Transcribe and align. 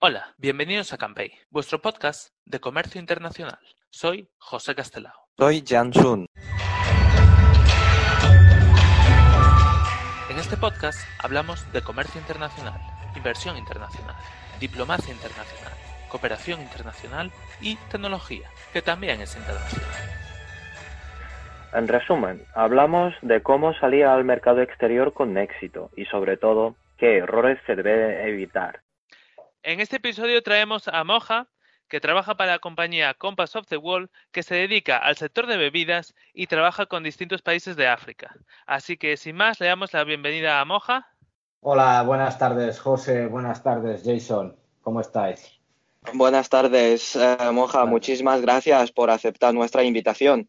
Hola, 0.00 0.34
bienvenidos 0.36 0.92
a 0.92 0.98
Campay, 0.98 1.32
vuestro 1.48 1.80
podcast 1.80 2.28
de 2.44 2.60
comercio 2.60 3.00
internacional. 3.00 3.58
Soy 3.88 4.28
José 4.36 4.74
Castelao. 4.74 5.14
Soy 5.38 5.64
Jan 5.66 5.94
Sun. 5.94 6.26
En 10.28 10.38
este 10.38 10.58
podcast 10.58 11.00
hablamos 11.22 11.72
de 11.72 11.80
comercio 11.80 12.20
internacional, 12.20 12.78
inversión 13.16 13.56
internacional, 13.56 14.14
diplomacia 14.60 15.14
internacional, 15.14 15.72
cooperación 16.10 16.60
internacional 16.60 17.32
y 17.62 17.76
tecnología, 17.90 18.50
que 18.74 18.82
también 18.82 19.22
es 19.22 19.34
internacional. 19.34 19.88
En 21.72 21.88
resumen, 21.88 22.42
hablamos 22.54 23.14
de 23.22 23.42
cómo 23.42 23.72
salir 23.72 24.04
al 24.04 24.24
mercado 24.24 24.60
exterior 24.60 25.14
con 25.14 25.38
éxito 25.38 25.88
y 25.96 26.04
sobre 26.04 26.36
todo 26.36 26.76
qué 27.02 27.16
errores 27.18 27.58
se 27.66 27.74
debe 27.74 28.28
evitar. 28.28 28.80
En 29.64 29.80
este 29.80 29.96
episodio 29.96 30.40
traemos 30.40 30.86
a 30.86 31.02
Moja, 31.02 31.48
que 31.88 31.98
trabaja 32.00 32.36
para 32.36 32.52
la 32.52 32.58
compañía 32.60 33.14
Compass 33.14 33.56
of 33.56 33.66
the 33.66 33.76
World, 33.76 34.08
que 34.30 34.44
se 34.44 34.54
dedica 34.54 34.98
al 34.98 35.16
sector 35.16 35.48
de 35.48 35.56
bebidas 35.56 36.14
y 36.32 36.46
trabaja 36.46 36.86
con 36.86 37.02
distintos 37.02 37.42
países 37.42 37.74
de 37.74 37.88
África. 37.88 38.36
Así 38.66 38.96
que 38.96 39.16
sin 39.16 39.34
más, 39.34 39.58
le 39.58 39.66
damos 39.66 39.92
la 39.92 40.04
bienvenida 40.04 40.60
a 40.60 40.64
Moja. 40.64 41.08
Hola, 41.58 42.04
buenas 42.06 42.38
tardes, 42.38 42.78
José. 42.78 43.26
Buenas 43.26 43.64
tardes, 43.64 44.04
Jason. 44.04 44.54
¿Cómo 44.80 45.00
estáis? 45.00 45.60
Buenas 46.14 46.48
tardes, 46.48 47.16
eh, 47.16 47.36
Moja. 47.52 47.84
Muchísimas 47.84 48.40
gracias 48.42 48.92
por 48.92 49.10
aceptar 49.10 49.52
nuestra 49.52 49.82
invitación. 49.82 50.48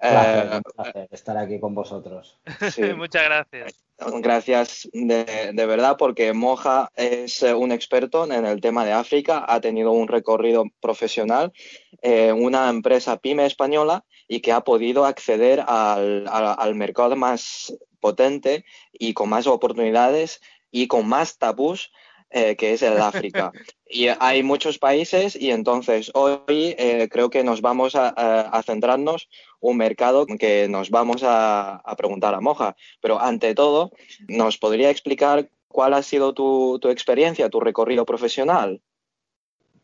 Eh, 0.00 0.50
un 0.54 0.62
placer, 0.62 1.08
estar 1.10 1.36
aquí 1.36 1.60
con 1.60 1.74
vosotros. 1.74 2.38
Muchas 2.96 3.24
gracias. 3.24 3.84
Gracias 3.98 4.88
de, 4.92 5.52
verdad 5.66 5.96
porque 5.96 6.32
Moja 6.32 6.90
es 6.96 7.42
eh, 7.42 7.54
un 7.54 7.70
experto 7.72 8.24
en 8.24 8.46
el 8.46 8.60
tema 8.60 8.84
de 8.84 8.92
África, 8.92 9.44
ha 9.46 9.60
tenido 9.60 9.92
un 9.92 10.08
recorrido 10.08 10.64
profesional 10.80 11.52
en 12.00 12.42
una 12.42 12.68
empresa 12.68 13.18
pyme 13.18 13.46
española 13.46 14.04
y 14.26 14.40
que 14.40 14.52
ha 14.52 14.62
podido 14.62 15.04
acceder 15.04 15.64
al, 15.66 16.74
mercado 16.74 17.14
más 17.16 17.72
potente 18.00 18.64
y 18.92 19.14
con 19.14 19.28
más 19.28 19.46
oportunidades 19.46 20.40
y 20.70 20.88
con 20.88 21.06
más 21.06 21.38
tabús 21.38 21.92
eh, 22.34 22.56
que 22.56 22.72
es 22.72 22.82
el 22.82 22.98
África. 23.00 23.52
Y 23.94 24.08
hay 24.08 24.42
muchos 24.42 24.78
países 24.78 25.36
y 25.36 25.50
entonces 25.50 26.10
hoy 26.14 26.74
eh, 26.78 27.10
creo 27.12 27.28
que 27.28 27.44
nos 27.44 27.60
vamos 27.60 27.94
a, 27.94 28.62
centrarnos 28.64 29.28
un 29.62 29.76
mercado 29.76 30.26
que 30.26 30.68
nos 30.68 30.90
vamos 30.90 31.22
a, 31.24 31.82
preguntar 31.96 32.34
a 32.34 32.40
Moja. 32.40 32.76
Pero 33.00 33.20
ante 33.20 33.54
todo, 33.54 33.92
¿nos 34.28 34.58
podría 34.58 34.90
explicar 34.90 35.48
cuál 35.68 35.94
ha 35.94 36.02
sido 36.02 36.34
tu, 36.34 36.78
experiencia, 36.90 37.48
tu 37.48 37.60
recorrido 37.60 38.04
profesional? 38.04 38.82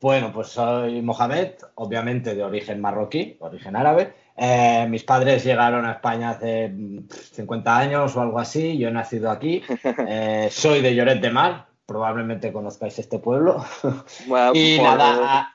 Bueno, 0.00 0.32
pues 0.32 0.48
soy 0.48 1.00
Mohamed, 1.00 1.52
obviamente 1.76 2.34
de 2.34 2.44
origen 2.44 2.80
marroquí, 2.80 3.36
origen 3.40 3.74
árabe. 3.74 4.14
Eh, 4.36 4.86
mis 4.88 5.02
padres 5.02 5.44
llegaron 5.44 5.86
a 5.86 5.92
España 5.92 6.30
hace 6.30 6.72
50 7.32 7.76
años 7.76 8.16
o 8.16 8.20
algo 8.20 8.38
así. 8.38 8.78
Yo 8.78 8.88
he 8.88 8.92
nacido 8.92 9.30
aquí. 9.30 9.62
soy 10.50 10.82
de 10.82 10.94
Lloret 10.94 11.20
de 11.20 11.30
Mar, 11.30 11.68
probablemente 11.86 12.52
conozcáis 12.52 12.98
este 12.98 13.18
pueblo. 13.18 13.64
y 14.54 14.78
nada, 14.80 15.52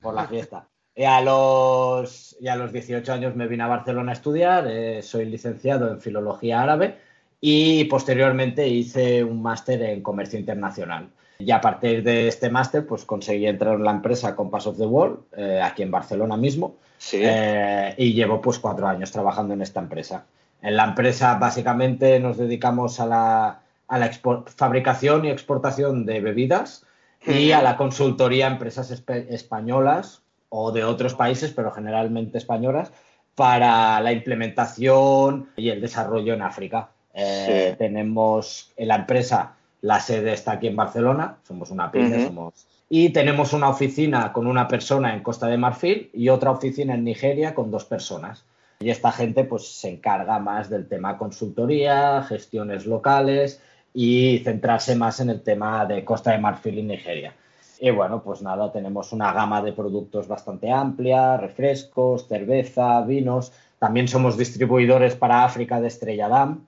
por 0.00 0.14
la 0.14 0.26
fiesta. 0.26 0.70
Y 0.94 1.04
a, 1.04 1.20
los, 1.20 2.36
y 2.40 2.48
a 2.48 2.56
los 2.56 2.72
18 2.72 3.12
años 3.12 3.36
me 3.36 3.46
vine 3.46 3.62
a 3.62 3.68
Barcelona 3.68 4.12
a 4.12 4.14
estudiar, 4.14 4.66
eh, 4.68 5.02
soy 5.02 5.24
licenciado 5.24 5.90
en 5.90 6.00
Filología 6.00 6.62
Árabe 6.62 6.96
y 7.40 7.84
posteriormente 7.84 8.68
hice 8.68 9.24
un 9.24 9.40
máster 9.40 9.80
en 9.82 10.02
Comercio 10.02 10.38
Internacional. 10.38 11.08
Y 11.38 11.50
a 11.52 11.60
partir 11.60 12.02
de 12.02 12.28
este 12.28 12.50
máster, 12.50 12.86
pues 12.86 13.06
conseguí 13.06 13.46
entrar 13.46 13.76
en 13.76 13.84
la 13.84 13.92
empresa 13.92 14.36
Compass 14.36 14.66
of 14.66 14.76
the 14.76 14.84
World, 14.84 15.20
eh, 15.36 15.60
aquí 15.62 15.82
en 15.82 15.90
Barcelona 15.90 16.36
mismo, 16.36 16.76
eh, 17.12 17.94
y 17.96 18.12
llevo 18.12 18.42
pues 18.42 18.58
cuatro 18.58 18.86
años 18.86 19.10
trabajando 19.10 19.54
en 19.54 19.62
esta 19.62 19.80
empresa. 19.80 20.26
En 20.60 20.76
la 20.76 20.84
empresa 20.84 21.38
básicamente 21.38 22.20
nos 22.20 22.36
dedicamos 22.36 23.00
a 23.00 23.06
la 23.06 23.60
a 23.90 23.98
la 23.98 24.10
fabricación 24.56 25.24
y 25.24 25.30
exportación 25.30 26.06
de 26.06 26.20
bebidas 26.20 26.86
y 27.26 27.50
a 27.50 27.60
la 27.60 27.76
consultoría 27.76 28.46
a 28.46 28.52
empresas 28.52 28.90
españolas 28.90 30.22
o 30.50 30.70
de 30.72 30.84
otros 30.84 31.14
países, 31.14 31.52
pero 31.52 31.72
generalmente 31.72 32.38
españolas, 32.38 32.92
para 33.34 34.00
la 34.00 34.12
implementación 34.12 35.48
y 35.56 35.70
el 35.70 35.80
desarrollo 35.80 36.34
en 36.34 36.42
África. 36.42 36.90
Eh, 37.14 37.74
tenemos 37.78 38.70
en 38.76 38.88
la 38.88 38.96
empresa, 38.96 39.54
la 39.80 39.98
sede 40.00 40.34
está 40.34 40.52
aquí 40.52 40.66
en 40.66 40.76
Barcelona, 40.76 41.38
somos 41.46 41.70
una 41.70 41.90
pyme, 41.90 42.26
somos... 42.26 42.66
Y 42.92 43.10
tenemos 43.10 43.52
una 43.52 43.68
oficina 43.68 44.32
con 44.32 44.48
una 44.48 44.66
persona 44.66 45.14
en 45.14 45.22
Costa 45.22 45.46
de 45.46 45.56
Marfil 45.56 46.10
y 46.12 46.28
otra 46.28 46.50
oficina 46.50 46.94
en 46.94 47.04
Nigeria 47.04 47.54
con 47.54 47.70
dos 47.70 47.84
personas. 47.84 48.44
Y 48.80 48.90
esta 48.90 49.12
gente 49.12 49.44
pues 49.44 49.68
se 49.68 49.90
encarga 49.90 50.38
más 50.40 50.68
del 50.68 50.88
tema 50.88 51.16
consultoría, 51.16 52.24
gestiones 52.24 52.86
locales 52.86 53.60
y 53.94 54.40
centrarse 54.44 54.96
más 54.96 55.20
en 55.20 55.30
el 55.30 55.42
tema 55.42 55.86
de 55.86 56.04
Costa 56.04 56.32
de 56.32 56.38
Marfil 56.38 56.78
y 56.78 56.82
Nigeria. 56.82 57.34
Y 57.82 57.90
bueno, 57.90 58.22
pues 58.22 58.42
nada, 58.42 58.70
tenemos 58.70 59.10
una 59.12 59.32
gama 59.32 59.62
de 59.62 59.72
productos 59.72 60.28
bastante 60.28 60.70
amplia, 60.70 61.38
refrescos, 61.38 62.28
cerveza, 62.28 63.00
vinos. 63.00 63.52
También 63.78 64.06
somos 64.06 64.36
distribuidores 64.36 65.16
para 65.16 65.44
África 65.44 65.80
de 65.80 65.88
Estrella 65.88 66.28
Damm. 66.28 66.66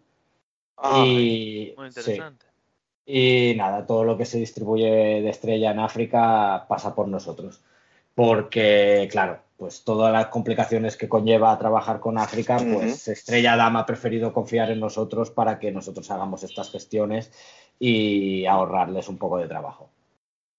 Ah, 0.78 1.04
y, 1.06 1.74
muy 1.76 1.88
interesante. 1.88 2.46
Y 3.04 3.52
nada, 3.58 3.84
todo 3.84 4.04
lo 4.04 4.16
que 4.16 4.24
se 4.24 4.38
distribuye 4.38 5.20
de 5.20 5.28
Estrella 5.28 5.72
en 5.72 5.80
África 5.80 6.64
pasa 6.66 6.94
por 6.94 7.08
nosotros. 7.08 7.60
Porque, 8.14 9.06
claro, 9.10 9.40
pues 9.58 9.84
todas 9.84 10.14
las 10.14 10.28
complicaciones 10.28 10.96
que 10.96 11.10
conlleva 11.10 11.58
trabajar 11.58 12.00
con 12.00 12.16
África, 12.16 12.56
pues 12.56 13.06
Estrella 13.08 13.56
Dama 13.56 13.80
ha 13.80 13.86
preferido 13.86 14.32
confiar 14.32 14.70
en 14.70 14.80
nosotros 14.80 15.30
para 15.30 15.58
que 15.58 15.72
nosotros 15.72 16.10
hagamos 16.10 16.42
estas 16.42 16.70
gestiones 16.70 17.30
y 17.78 18.46
ahorrarles 18.46 19.10
un 19.10 19.18
poco 19.18 19.36
de 19.36 19.48
trabajo. 19.48 19.90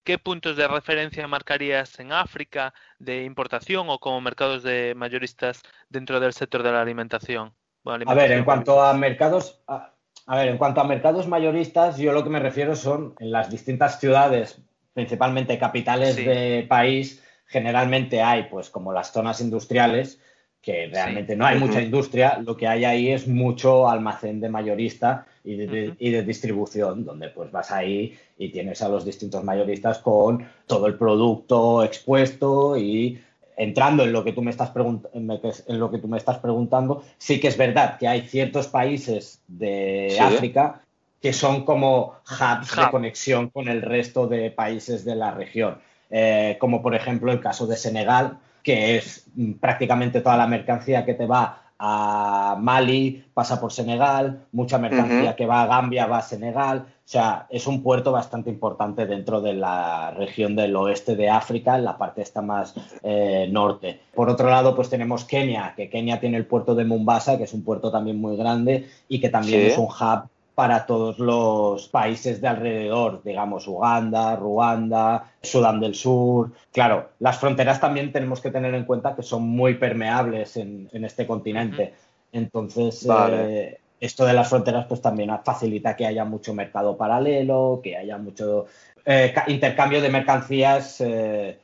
¿Qué 0.04 0.18
puntos 0.18 0.58
de 0.58 0.68
referencia 0.68 1.26
marcarías 1.30 1.98
en 1.98 2.12
África 2.12 2.74
de 3.00 3.24
importación 3.24 3.90
o 3.90 4.00
como 4.00 4.20
mercados 4.20 4.62
de 4.62 4.94
mayoristas 4.96 5.62
dentro 5.88 6.20
del 6.20 6.34
sector 6.34 6.62
de 6.62 6.74
la 6.74 6.82
alimentación? 6.82 7.54
a 7.86 8.14
ver, 8.14 8.32
en 8.34 8.44
cuanto 8.44 8.82
a 8.82 8.94
mercados, 8.94 9.62
a, 9.68 9.94
ver, 10.36 10.50
en 10.50 10.58
cuanto 10.58 10.82
a 10.82 10.84
mercados 10.86 11.28
mayoristas, 11.28 11.98
yo 11.98 12.12
lo 12.12 12.24
que 12.24 12.30
me 12.30 12.40
refiero 12.40 12.76
son 12.76 13.16
en 13.20 13.32
las 13.32 13.50
distintas 13.50 14.00
ciudades, 14.00 14.62
principalmente 14.94 15.58
capitales 15.58 16.18
de 16.18 16.66
país, 16.68 17.24
generalmente 17.46 18.22
hay, 18.22 18.44
pues 18.44 18.70
como 18.70 18.92
las 18.92 19.12
zonas 19.12 19.40
industriales, 19.40 20.20
que 20.62 20.88
realmente 20.88 21.36
no 21.36 21.46
hay 21.46 21.60
mucha 21.60 21.82
industria, 21.82 22.40
lo 22.40 22.56
que 22.58 22.68
hay 22.68 22.86
ahí 22.86 23.12
es 23.12 23.28
mucho 23.28 23.90
almacén 23.90 24.40
de 24.40 24.50
mayorista 24.50 25.28
y 25.44 25.56
de, 25.58 26.24
distribución, 26.24 27.04
donde 27.04 27.30
pues 27.30 27.52
vas 27.52 27.72
ahí 27.72 28.18
y 28.38 28.50
tienes 28.50 28.82
a 28.82 28.90
los 28.90 29.04
distintos 29.04 29.44
mayoristas 29.44 30.00
con 30.00 30.48
todo 30.68 30.88
el 30.88 30.96
producto 30.96 31.84
expuesto 31.84 32.78
y 32.78 33.20
entrando 33.58 34.04
en 34.04 34.14
lo 34.14 34.24
que 34.24 34.32
tú 34.32 34.42
me 34.42 34.52
estás 34.52 34.72
en 35.14 35.80
lo 35.80 35.92
que 35.92 35.98
tú 36.00 36.08
me 36.08 36.18
estás 36.18 36.40
preguntando, 36.40 37.04
sí 37.18 37.40
que 37.40 37.50
es 37.50 37.58
verdad 37.58 37.98
que 37.98 38.08
hay 38.08 38.22
ciertos 38.22 38.68
países 38.68 39.42
de 39.48 40.18
África 40.20 40.82
que 41.22 41.34
son 41.34 41.64
como 41.64 42.16
hubs 42.30 42.76
de 42.76 42.90
conexión 42.92 43.50
con 43.50 43.68
el 43.68 43.82
resto 43.82 44.28
de 44.28 44.52
países 44.52 45.06
de 45.06 45.16
la 45.16 45.32
región. 45.32 45.78
Eh, 46.10 46.58
como 46.60 46.82
por 46.82 46.96
ejemplo 46.96 47.32
el 47.32 47.40
caso 47.40 47.66
de 47.66 47.78
Senegal, 47.78 48.40
que 48.62 48.98
es 48.98 49.26
mm, 49.36 49.54
prácticamente 49.54 50.22
toda 50.22 50.38
la 50.38 50.48
mercancía 50.48 51.06
que 51.06 51.14
te 51.14 51.26
va 51.26 51.63
a 51.80 52.58
Mali 52.60 53.24
pasa 53.34 53.60
por 53.60 53.72
Senegal, 53.72 54.46
mucha 54.52 54.78
mercancía 54.78 55.36
que 55.36 55.46
va 55.46 55.64
a 55.64 55.68
Gambia 55.68 56.06
va 56.06 56.20
a 56.20 56.22
Senegal, 56.22 56.86
o 57.06 57.08
sea, 57.08 57.48
es 57.50 57.68
un 57.68 57.84
puerto 57.84 58.14
bastante 58.14 58.50
importante 58.50 59.06
dentro 59.06 59.42
de 59.42 59.54
la 59.54 60.12
región 60.12 60.56
del 60.56 60.76
oeste 60.76 61.18
de 61.18 61.30
África, 61.30 61.76
en 61.76 61.84
la 61.84 61.98
parte 61.98 62.22
esta 62.22 62.42
más 62.42 62.74
eh, 63.04 63.50
norte. 63.52 64.00
Por 64.16 64.30
otro 64.30 64.50
lado, 64.50 64.74
pues 64.74 64.90
tenemos 64.90 65.26
Kenia, 65.26 65.74
que 65.76 65.90
Kenia 65.90 66.22
tiene 66.22 66.38
el 66.38 66.46
puerto 66.46 66.76
de 66.76 66.86
Mombasa, 66.86 67.38
que 67.38 67.44
es 67.44 67.54
un 67.54 67.64
puerto 67.64 67.92
también 67.92 68.22
muy 68.22 68.38
grande 68.38 68.88
y 69.10 69.20
que 69.20 69.30
también 69.30 69.62
es 69.62 69.78
un 69.78 69.86
hub 69.86 70.30
para 70.56 70.86
todos 70.86 71.20
los 71.20 71.88
países 71.88 72.40
de 72.40 72.48
alrededor, 72.48 73.24
digamos 73.24 73.68
Uganda, 73.68 74.36
Ruanda, 74.36 75.32
Sudán 75.42 75.80
del 75.80 75.96
Sur. 75.96 76.52
Claro, 76.72 77.10
las 77.20 77.40
fronteras 77.40 77.82
también 77.82 78.12
tenemos 78.12 78.40
que 78.40 78.52
tener 78.52 78.74
en 78.76 78.86
cuenta 78.86 79.16
que 79.16 79.24
son 79.24 79.44
muy 79.44 79.76
permeables 79.76 80.58
en, 80.58 80.90
este 80.92 81.26
continente. 81.26 81.94
Entonces, 82.32 83.08
eh, 83.10 83.80
esto 84.00 84.26
de 84.26 84.34
las 84.34 84.50
fronteras 84.50 84.86
pues 84.86 85.02
también 85.02 85.32
facilita 85.44 85.96
que 85.96 86.06
haya 86.06 86.26
mucho 86.26 86.54
mercado 86.54 86.98
paralelo, 86.98 87.80
que 87.84 87.98
haya 87.98 88.18
mucho 88.18 88.66
eh, 89.06 89.34
intercambio 89.48 90.02
de 90.02 90.10
mercancías, 90.10 91.02
eh, 91.02 91.60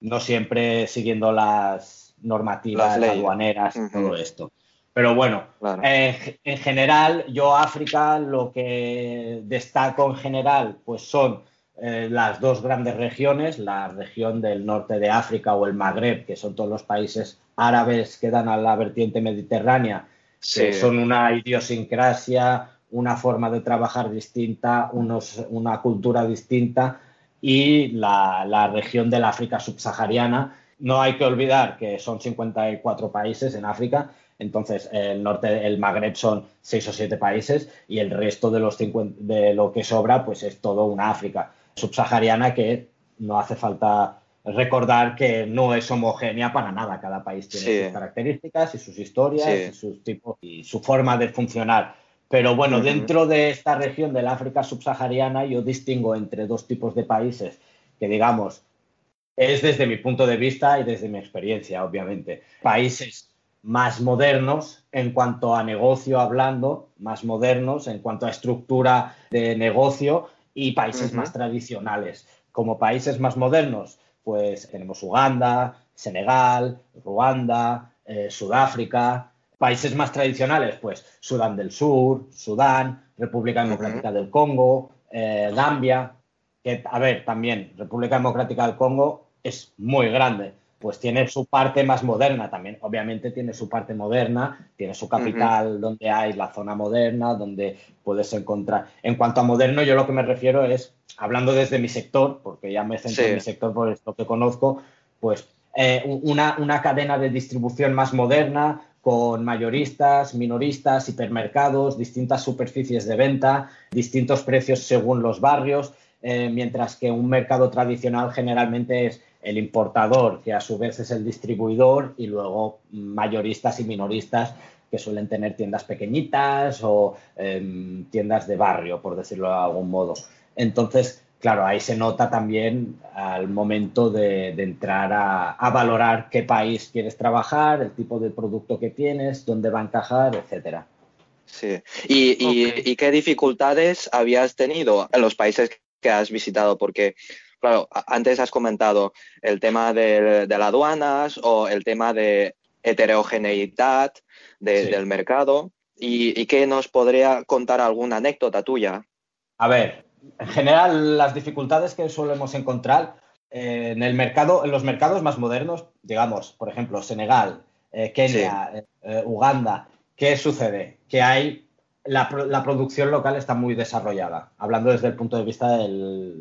no 0.00 0.20
siempre 0.20 0.86
siguiendo 0.86 1.32
las 1.32 2.14
normativas 2.22 2.96
aduaneras 2.96 3.76
y 3.76 3.90
todo 3.90 4.16
esto. 4.16 4.52
Pero 4.96 5.14
bueno, 5.14 5.44
en 5.92 6.56
general, 6.56 7.26
yo 7.28 7.54
África 7.54 8.18
lo 8.18 8.50
que 8.50 9.42
destaco 9.44 10.08
en 10.08 10.16
general, 10.16 10.78
pues 10.86 11.02
son 11.02 11.42
eh, 11.76 12.08
las 12.10 12.40
dos 12.40 12.62
grandes 12.62 12.96
regiones, 12.96 13.58
la 13.58 13.88
región 13.88 14.40
del 14.40 14.64
norte 14.64 14.98
de 14.98 15.10
África 15.10 15.54
o 15.54 15.66
el 15.66 15.74
Magreb, 15.74 16.24
que 16.24 16.34
son 16.34 16.54
todos 16.54 16.70
los 16.70 16.82
países 16.82 17.38
árabes 17.56 18.16
que 18.16 18.30
dan 18.30 18.48
a 18.48 18.56
la 18.56 18.74
vertiente 18.74 19.20
mediterránea, 19.20 20.08
que 20.40 20.72
son 20.72 20.98
una 20.98 21.30
idiosincrasia, 21.30 22.70
una 22.90 23.18
forma 23.18 23.50
de 23.50 23.60
trabajar 23.60 24.10
distinta, 24.10 24.88
una 24.94 25.82
cultura 25.82 26.24
distinta, 26.26 27.00
y 27.42 27.88
la, 27.88 28.46
la 28.46 28.68
región 28.68 29.10
del 29.10 29.24
África 29.24 29.60
subsahariana. 29.60 30.56
No 30.78 31.02
hay 31.02 31.18
que 31.18 31.24
olvidar 31.26 31.76
que 31.76 31.98
son 31.98 32.18
54 32.18 33.12
países 33.12 33.54
en 33.54 33.66
África 33.66 34.10
entonces, 34.38 34.88
el 34.92 35.22
norte, 35.22 35.66
el 35.66 35.78
Magreb 35.78 36.14
son 36.14 36.44
seis 36.60 36.86
o 36.88 36.92
siete 36.92 37.16
países 37.16 37.70
y 37.88 38.00
el 38.00 38.10
resto 38.10 38.50
de, 38.50 38.60
los 38.60 38.76
de 38.78 39.54
lo 39.54 39.72
que 39.72 39.82
sobra, 39.82 40.24
pues 40.24 40.42
es 40.42 40.60
todo 40.60 40.84
una 40.84 41.10
África 41.10 41.52
subsahariana 41.74 42.54
que 42.54 42.88
no 43.18 43.38
hace 43.38 43.56
falta 43.56 44.18
recordar 44.44 45.16
que 45.16 45.46
no 45.46 45.74
es 45.74 45.90
homogénea 45.90 46.52
para 46.52 46.70
nada. 46.70 47.00
Cada 47.00 47.24
país 47.24 47.48
tiene 47.48 47.84
sus 47.84 47.92
características 47.92 48.74
y 48.74 48.78
sus 48.78 48.98
historias 48.98 49.48
y 49.48 49.74
sus 49.74 50.04
tipos 50.04 50.36
y 50.40 50.64
su 50.64 50.80
forma 50.80 51.16
de 51.16 51.28
funcionar. 51.28 51.94
Pero 52.28 52.56
bueno, 52.56 52.80
dentro 52.80 53.26
de 53.26 53.50
esta 53.50 53.76
región 53.76 54.12
del 54.12 54.26
África 54.26 54.62
subsahariana 54.62 55.46
yo 55.46 55.62
distingo 55.62 56.14
entre 56.14 56.46
dos 56.46 56.66
tipos 56.66 56.94
de 56.94 57.04
países 57.04 57.58
que 57.98 58.08
digamos 58.08 58.62
es 59.36 59.62
desde 59.62 59.86
mi 59.86 59.96
punto 59.98 60.26
de 60.26 60.36
vista 60.36 60.80
y 60.80 60.84
desde 60.84 61.08
mi 61.08 61.18
experiencia, 61.18 61.84
obviamente. 61.84 62.42
Países 62.62 63.25
más 63.66 64.00
modernos 64.00 64.84
en 64.92 65.10
cuanto 65.10 65.56
a 65.56 65.64
negocio 65.64 66.20
hablando, 66.20 66.90
más 66.98 67.24
modernos 67.24 67.88
en 67.88 67.98
cuanto 67.98 68.24
a 68.24 68.30
estructura 68.30 69.16
de 69.28 69.56
negocio 69.56 70.28
y 70.54 70.70
países 70.70 71.12
más 71.12 71.32
tradicionales. 71.32 72.28
Como 72.52 72.78
países 72.78 73.18
más 73.18 73.36
modernos, 73.36 73.98
pues 74.22 74.70
tenemos 74.70 75.02
Uganda, 75.02 75.78
Senegal, 75.96 76.78
Ruanda, 77.04 77.90
eh, 78.04 78.28
Sudáfrica. 78.30 79.32
Países 79.58 79.96
más 79.96 80.12
tradicionales, 80.12 80.76
pues 80.76 81.04
Sudán 81.18 81.56
del 81.56 81.72
Sur, 81.72 82.26
Sudán, 82.30 83.04
República 83.18 83.64
Democrática 83.64 84.12
del 84.12 84.30
Congo, 84.30 84.92
eh, 85.10 85.50
Gambia, 85.52 86.12
que, 86.62 86.84
a 86.84 86.98
ver, 87.00 87.24
también 87.24 87.72
República 87.76 88.16
Democrática 88.16 88.66
del 88.66 88.76
Congo 88.76 89.26
es 89.42 89.72
muy 89.78 90.08
grande, 90.10 90.54
pues 90.78 91.00
tiene 91.00 91.26
su 91.28 91.46
parte 91.46 91.84
más 91.84 92.02
moderna 92.02 92.50
también. 92.50 92.78
Obviamente 92.80 93.30
tiene 93.30 93.52
su 93.54 93.68
parte 93.68 93.94
moderna, 93.94 94.68
tiene 94.76 94.94
su 94.94 95.08
capital 95.08 95.80
donde 95.80 96.10
hay 96.10 96.34
la 96.34 96.52
zona 96.52 96.74
moderna, 96.74 97.34
donde 97.34 97.78
puedes 98.04 98.32
encontrar. 98.34 98.86
En 99.02 99.16
cuanto 99.16 99.40
a 99.40 99.44
moderno, 99.44 99.82
yo 99.82 99.94
lo 99.94 100.06
que 100.06 100.12
me 100.12 100.22
refiero 100.22 100.64
es, 100.64 100.94
hablando 101.16 101.52
desde 101.52 101.78
mi 101.78 101.88
sector, 101.88 102.40
porque 102.42 102.72
ya 102.72 102.84
me 102.84 102.98
centro 102.98 103.24
en 103.24 103.34
mi 103.34 103.40
sector 103.40 103.72
por 103.72 103.90
esto 103.90 104.14
que 104.14 104.26
conozco, 104.26 104.82
pues 105.18 105.48
eh, 105.74 106.02
una, 106.22 106.56
una 106.58 106.82
cadena 106.82 107.18
de 107.18 107.30
distribución 107.30 107.94
más 107.94 108.12
moderna, 108.12 108.82
con 109.06 109.44
mayoristas, 109.44 110.34
minoristas, 110.34 111.08
hipermercados, 111.08 111.96
distintas 111.96 112.42
superficies 112.42 113.06
de 113.06 113.14
venta, 113.14 113.70
distintos 113.92 114.42
precios 114.42 114.80
según 114.80 115.22
los 115.22 115.40
barrios, 115.40 115.94
eh, 116.22 116.48
mientras 116.48 116.96
que 116.96 117.10
un 117.10 117.28
mercado 117.28 117.70
tradicional 117.70 118.32
generalmente 118.32 119.06
es 119.06 119.20
el 119.42 119.58
importador, 119.58 120.42
que 120.42 120.52
a 120.52 120.60
su 120.60 120.76
vez 120.76 120.98
es 120.98 121.10
el 121.10 121.24
distribuidor, 121.24 122.14
y 122.16 122.26
luego 122.26 122.80
mayoristas 122.90 123.78
y 123.78 123.84
minoristas 123.84 124.54
que 124.90 124.98
suelen 124.98 125.28
tener 125.28 125.56
tiendas 125.56 125.84
pequeñitas 125.84 126.82
o 126.82 127.16
em, 127.36 128.04
tiendas 128.06 128.46
de 128.46 128.56
barrio, 128.56 129.00
por 129.00 129.16
decirlo 129.16 129.48
de 129.48 129.54
algún 129.54 129.90
modo. 129.90 130.14
Entonces, 130.56 131.22
claro, 131.40 131.64
ahí 131.64 131.80
se 131.80 131.96
nota 131.96 132.30
también 132.30 132.98
al 133.14 133.48
momento 133.48 134.10
de, 134.10 134.48
entrar 134.48 135.12
a, 135.12 135.70
valorar 135.70 136.28
qué 136.30 136.42
país 136.42 136.90
quieres 136.92 137.16
trabajar, 137.16 137.82
el 137.82 137.92
tipo 137.92 138.18
de 138.18 138.30
producto 138.30 138.80
que 138.80 138.90
tienes, 138.90 139.44
dónde 139.44 139.70
va 139.70 139.80
a 139.80 139.84
encajar, 139.84 140.34
etcétera. 140.34 140.86
Sí. 141.44 141.80
¿Y, 142.08 142.90
y 142.90 142.96
qué 142.96 143.12
dificultades 143.12 144.10
habías 144.12 144.56
tenido 144.56 145.08
en 145.12 145.20
los 145.20 145.36
países 145.36 145.70
que 146.00 146.10
has 146.10 146.30
visitado? 146.30 146.78
Porque 146.78 147.14
Claro, 147.60 147.88
antes 148.06 148.38
has 148.38 148.50
comentado 148.50 149.12
el 149.42 149.60
tema 149.60 149.92
de, 149.92 150.46
las 150.48 150.60
aduanas 150.60 151.40
o 151.42 151.68
el 151.68 151.84
tema 151.84 152.12
de 152.12 152.54
heterogeneidad 152.82 154.12
del 154.60 155.06
mercado. 155.06 155.72
¿Y, 155.98 156.44
qué 156.46 156.66
nos 156.66 156.88
podría 156.88 157.44
contar 157.44 157.80
alguna 157.80 158.18
anécdota 158.18 158.62
tuya? 158.62 159.06
A 159.56 159.68
ver, 159.68 160.04
en 160.38 160.46
general 160.48 161.16
las 161.16 161.34
dificultades 161.34 161.94
que 161.94 162.08
solemos 162.10 162.54
encontrar 162.54 163.16
eh, 163.50 163.92
en 163.96 164.02
el 164.02 164.12
mercado, 164.12 164.64
en 164.64 164.70
los 164.70 164.84
mercados 164.84 165.22
más 165.22 165.38
modernos, 165.38 165.86
digamos, 166.02 166.52
por 166.52 166.68
ejemplo, 166.68 167.02
Senegal, 167.02 167.62
eh, 167.92 168.12
Kenia, 168.12 168.84
eh, 169.02 169.22
Uganda, 169.24 169.88
¿qué 170.14 170.36
sucede? 170.36 170.98
Que 171.08 171.22
hay 171.22 171.65
la, 172.06 172.62
producción 172.62 173.10
local 173.10 173.36
está 173.36 173.54
muy 173.54 173.74
desarrollada, 173.74 174.50
hablando 174.58 174.90
desde 174.90 175.08
el 175.08 175.14
punto 175.14 175.36
de 175.36 175.44
vista 175.44 175.76
de 175.76 175.88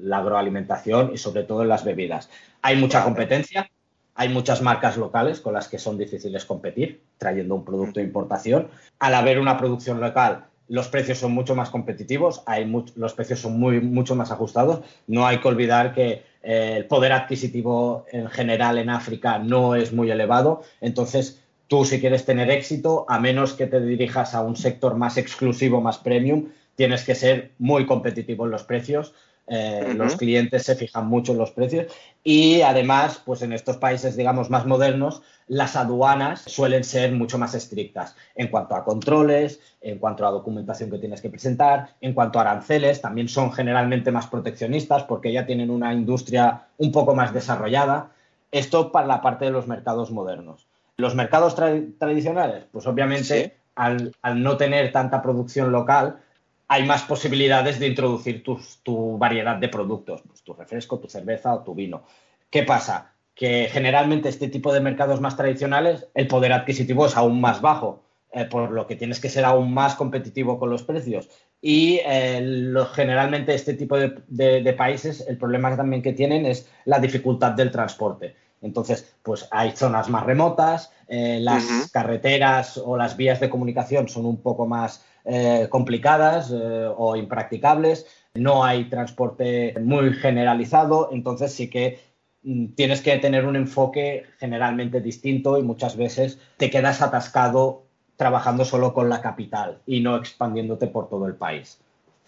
la 0.01 0.17
agroalimentación 0.17 1.11
y 1.13 1.17
sobre 1.17 1.43
todo 1.43 1.63
en 1.63 1.69
las 1.69 1.83
bebidas. 1.83 2.29
Hay 2.61 2.77
mucha 2.77 3.03
competencia, 3.03 3.69
hay 4.15 4.29
muchas 4.29 4.61
marcas 4.61 4.97
locales 4.97 5.41
con 5.41 5.53
las 5.53 5.67
que 5.67 5.79
son 5.79 5.97
difíciles 5.97 6.45
competir, 6.45 7.01
trayendo 7.17 7.55
un 7.55 7.65
producto 7.65 7.99
de 7.99 8.05
importación. 8.05 8.67
Al 8.99 9.13
haber 9.13 9.39
una 9.39 9.57
producción 9.57 9.99
local, 9.99 10.45
los 10.67 10.87
precios 10.87 11.19
son 11.19 11.31
mucho 11.31 11.55
más 11.55 11.69
competitivos, 11.69 12.41
hay 12.45 12.65
los 12.95 13.13
precios 13.13 13.39
son 13.39 13.59
muy, 13.59 13.81
mucho 13.81 14.15
más 14.15 14.31
ajustados. 14.31 14.81
No 15.07 15.27
hay 15.27 15.39
que 15.39 15.47
olvidar 15.47 15.93
que 15.93 16.23
eh, 16.41 16.73
el 16.77 16.85
poder 16.85 17.11
adquisitivo 17.11 18.05
en 18.11 18.29
general 18.29 18.77
en 18.77 18.89
África 18.89 19.37
no 19.37 19.75
es 19.75 19.93
muy 19.93 20.09
elevado, 20.09 20.63
entonces 20.81 21.44
Tú 21.67 21.83
si 21.83 21.99
quieres 21.99 22.25
tener 22.25 22.49
éxito, 22.51 23.05
a 23.07 23.19
menos 23.19 23.53
que 23.53 23.67
te 23.67 23.79
dirijas 23.81 24.35
a 24.35 24.41
un 24.41 24.55
sector 24.55 24.95
más 24.95 25.17
exclusivo, 25.17 25.81
más 25.81 25.97
premium, 25.97 26.49
tienes 26.75 27.03
que 27.03 27.15
ser 27.15 27.51
muy 27.57 27.85
competitivo 27.85 28.45
en 28.45 28.51
los 28.51 28.63
precios. 28.63 29.13
Eh, 29.47 29.93
los 29.95 30.15
clientes 30.15 30.63
se 30.63 30.75
fijan 30.75 31.05
mucho 31.05 31.33
en 31.33 31.37
los 31.37 31.51
precios 31.51 31.93
y 32.23 32.61
además, 32.61 33.21
pues 33.23 33.43
en 33.43 33.53
estos 33.53 33.77
países, 33.77 34.17
digamos, 34.17 34.49
más 34.49 34.65
modernos, 34.65 35.21
las 35.47 35.75
aduanas 35.75 36.41
suelen 36.47 36.83
ser 36.83 37.11
mucho 37.11 37.37
más 37.37 37.53
estrictas 37.53 38.15
en 38.33 38.47
cuanto 38.47 38.75
a 38.75 38.83
controles, 38.83 39.59
en 39.81 39.99
cuanto 39.99 40.25
a 40.25 40.31
documentación 40.31 40.89
que 40.89 40.97
tienes 40.97 41.21
que 41.21 41.29
presentar, 41.29 41.89
en 42.01 42.13
cuanto 42.13 42.39
a 42.39 42.41
aranceles, 42.41 43.01
también 43.01 43.29
son 43.29 43.51
generalmente 43.51 44.11
más 44.11 44.25
proteccionistas 44.25 45.03
porque 45.03 45.31
ya 45.31 45.45
tienen 45.45 45.69
una 45.69 45.93
industria 45.93 46.63
un 46.79 46.91
poco 46.91 47.13
más 47.13 47.31
desarrollada. 47.31 48.09
Esto 48.51 48.91
para 48.91 49.05
la 49.05 49.21
parte 49.21 49.45
de 49.45 49.51
los 49.51 49.67
mercados 49.67 50.09
modernos. 50.09 50.65
Los 50.97 51.15
mercados 51.15 51.55
tradicionales, 51.55 52.65
pues 52.71 52.87
obviamente 52.87 53.57
al, 53.75 54.13
no 54.35 54.57
tener 54.57 54.91
tanta 54.91 55.21
producción 55.21 55.71
local, 55.71 56.19
hay 56.67 56.83
más 56.85 57.03
posibilidades 57.03 57.79
de 57.79 57.87
introducir 57.87 58.43
tu 58.43 59.17
variedad 59.17 59.57
de 59.57 59.69
productos, 59.69 60.23
pues 60.27 60.41
tu 60.41 60.53
refresco, 60.53 60.99
tu 60.99 61.07
cerveza 61.07 61.53
o 61.53 61.63
tu 61.63 61.75
vino. 61.75 62.03
¿Qué 62.49 62.63
pasa? 62.63 63.13
Que 63.35 63.67
generalmente 63.71 64.29
este 64.29 64.47
tipo 64.47 64.73
de 64.73 64.79
mercados 64.79 65.19
más 65.19 65.35
tradicionales, 65.35 66.07
el 66.13 66.27
poder 66.27 66.53
adquisitivo 66.53 67.05
es 67.05 67.17
aún 67.17 67.41
más 67.41 67.61
bajo, 67.61 68.05
eh, 68.31 68.45
por 68.45 68.71
lo 68.71 68.87
que 68.87 68.95
tienes 68.95 69.19
que 69.19 69.29
ser 69.29 69.45
aún 69.45 69.73
más 69.73 69.95
competitivo 69.95 70.59
con 70.59 70.69
los 70.69 70.83
precios. 70.83 71.29
Y 71.61 72.01
eh, 72.05 72.73
generalmente 72.93 73.53
este 73.53 73.73
tipo 73.73 73.97
de, 73.97 74.75
países, 74.77 75.25
el 75.27 75.37
problema 75.37 75.75
también 75.75 76.01
que 76.01 76.13
tienen 76.13 76.45
es 76.45 76.69
la 76.85 76.99
dificultad 76.99 77.51
del 77.51 77.71
transporte. 77.71 78.35
Entonces, 78.65 79.15
pues 79.21 79.47
hay 79.51 79.71
zonas 79.71 80.09
más 80.09 80.25
remotas, 80.25 80.91
eh, 81.07 81.39
las 81.39 81.91
carreteras 81.91 82.77
o 82.77 82.97
las 82.97 83.15
vías 83.15 83.39
de 83.39 83.49
comunicación 83.49 84.09
son 84.09 84.25
un 84.25 84.41
poco 84.41 84.65
más 84.65 85.05
eh, 85.23 85.67
complicadas 85.69 86.51
eh, 86.51 86.89
o 86.97 87.15
impracticables, 87.15 88.07
no 88.33 88.63
hay 88.63 88.89
transporte 88.89 89.75
muy 89.79 90.13
generalizado, 90.13 91.09
entonces 91.11 91.53
sí 91.53 91.69
que 91.69 91.99
mm, 92.43 92.73
tienes 92.73 93.01
que 93.01 93.15
tener 93.17 93.45
un 93.45 93.55
enfoque 93.55 94.25
generalmente 94.39 94.99
distinto 94.99 95.59
y 95.59 95.63
muchas 95.63 95.95
veces 95.95 96.39
te 96.57 96.69
quedas 96.69 97.01
atascado 97.01 97.83
trabajando 98.17 98.65
solo 98.65 98.93
con 98.93 99.09
la 99.09 99.21
capital 99.21 99.79
y 99.85 99.99
no 99.99 100.15
expandiéndote 100.15 100.87
por 100.87 101.07
todo 101.09 101.27
el 101.27 101.35
país. 101.35 101.79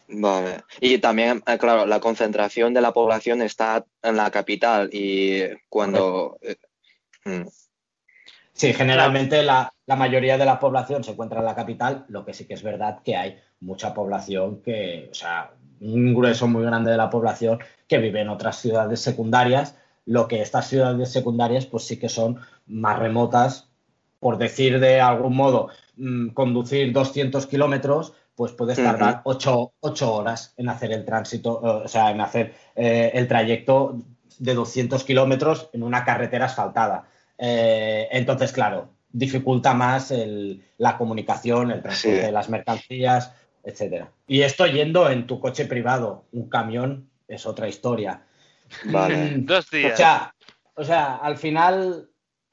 Vale. 0.09 0.63
Y 0.79 0.99
también, 0.99 1.43
eh, 1.45 1.57
claro, 1.57 1.85
la 1.85 1.99
concentración 1.99 2.73
de 2.73 2.81
la 2.81 2.93
población 2.93 3.41
está 3.41 3.85
en 4.01 4.15
la 4.15 4.31
capital 4.31 4.89
y 4.91 5.41
cuando... 5.69 6.37
Eh, 6.41 6.55
mm. 7.25 7.47
Sí, 8.53 8.73
generalmente 8.73 9.43
la, 9.43 9.71
mayoría 9.85 10.37
de 10.37 10.45
la 10.45 10.59
población 10.59 11.03
se 11.03 11.11
encuentra 11.11 11.39
en 11.39 11.45
la 11.45 11.55
capital, 11.55 12.05
lo 12.07 12.25
que 12.25 12.33
sí 12.33 12.45
que 12.45 12.55
es 12.55 12.63
verdad 12.63 13.03
que 13.03 13.15
hay 13.15 13.37
mucha 13.59 13.93
población 13.93 14.63
que, 14.63 15.09
o 15.11 15.13
sea, 15.13 15.51
un 15.79 16.15
grueso 16.15 16.47
muy 16.47 16.63
grande 16.63 16.89
de 16.89 16.97
la 16.97 17.11
población 17.11 17.59
que 17.87 17.99
vive 17.99 18.21
en 18.21 18.29
otras 18.29 18.59
ciudades 18.59 18.99
secundarias, 18.99 19.75
lo 20.05 20.27
que 20.27 20.41
estas 20.41 20.67
ciudades 20.67 21.11
secundarias 21.11 21.67
pues 21.67 21.83
sí 21.83 21.99
que 21.99 22.09
son 22.09 22.39
más 22.65 22.97
remotas, 22.97 23.69
por 24.19 24.39
decir 24.39 24.79
de 24.79 25.01
algún 25.01 25.35
modo, 25.35 25.69
mm, 25.97 26.29
conducir 26.29 26.91
200 26.93 27.45
kilómetros, 27.45 28.13
pues 28.37 28.51
puedes 28.51 28.77
tardar 28.77 29.21
8, 29.23 29.73
horas 30.01 30.53
en 30.57 30.69
hacer 30.69 30.91
el 30.91 31.03
tránsito, 31.03 31.59
o 31.59 31.87
sea, 31.87 32.11
en 32.11 32.21
hacer 32.21 32.53
eh, 32.75 33.09
el 33.15 33.27
trayecto 33.27 33.97
de 34.37 34.53
200 34.53 35.03
kilómetros 35.03 35.71
en 35.73 35.81
una 35.81 36.05
carretera 36.05 36.45
asfaltada. 36.45 37.07
Eh, 37.39 38.07
entonces, 38.11 38.51
claro, 38.51 38.89
dificulta 39.11 39.73
más 39.73 40.13
la 40.77 40.97
comunicación, 40.99 41.71
el 41.71 41.81
transporte 41.81 42.27
de 42.27 42.31
las 42.31 42.47
mercancías, 42.47 43.33
etcétera. 43.63 44.11
Y 44.27 44.41
esto 44.43 44.67
yendo 44.67 45.09
en 45.09 45.25
tu 45.25 45.39
coche 45.39 45.65
privado, 45.65 46.25
un 46.31 46.47
camión 46.47 47.09
es 47.27 47.47
otra 47.47 47.67
historia. 47.67 48.21
Vale. 48.85 49.33
Dos 49.37 49.67
días. 49.71 49.93
O 49.93 49.97
sea, 49.97 50.35
o 50.75 50.83
sea 50.83 51.15
al 51.15 51.37
final 51.37 52.07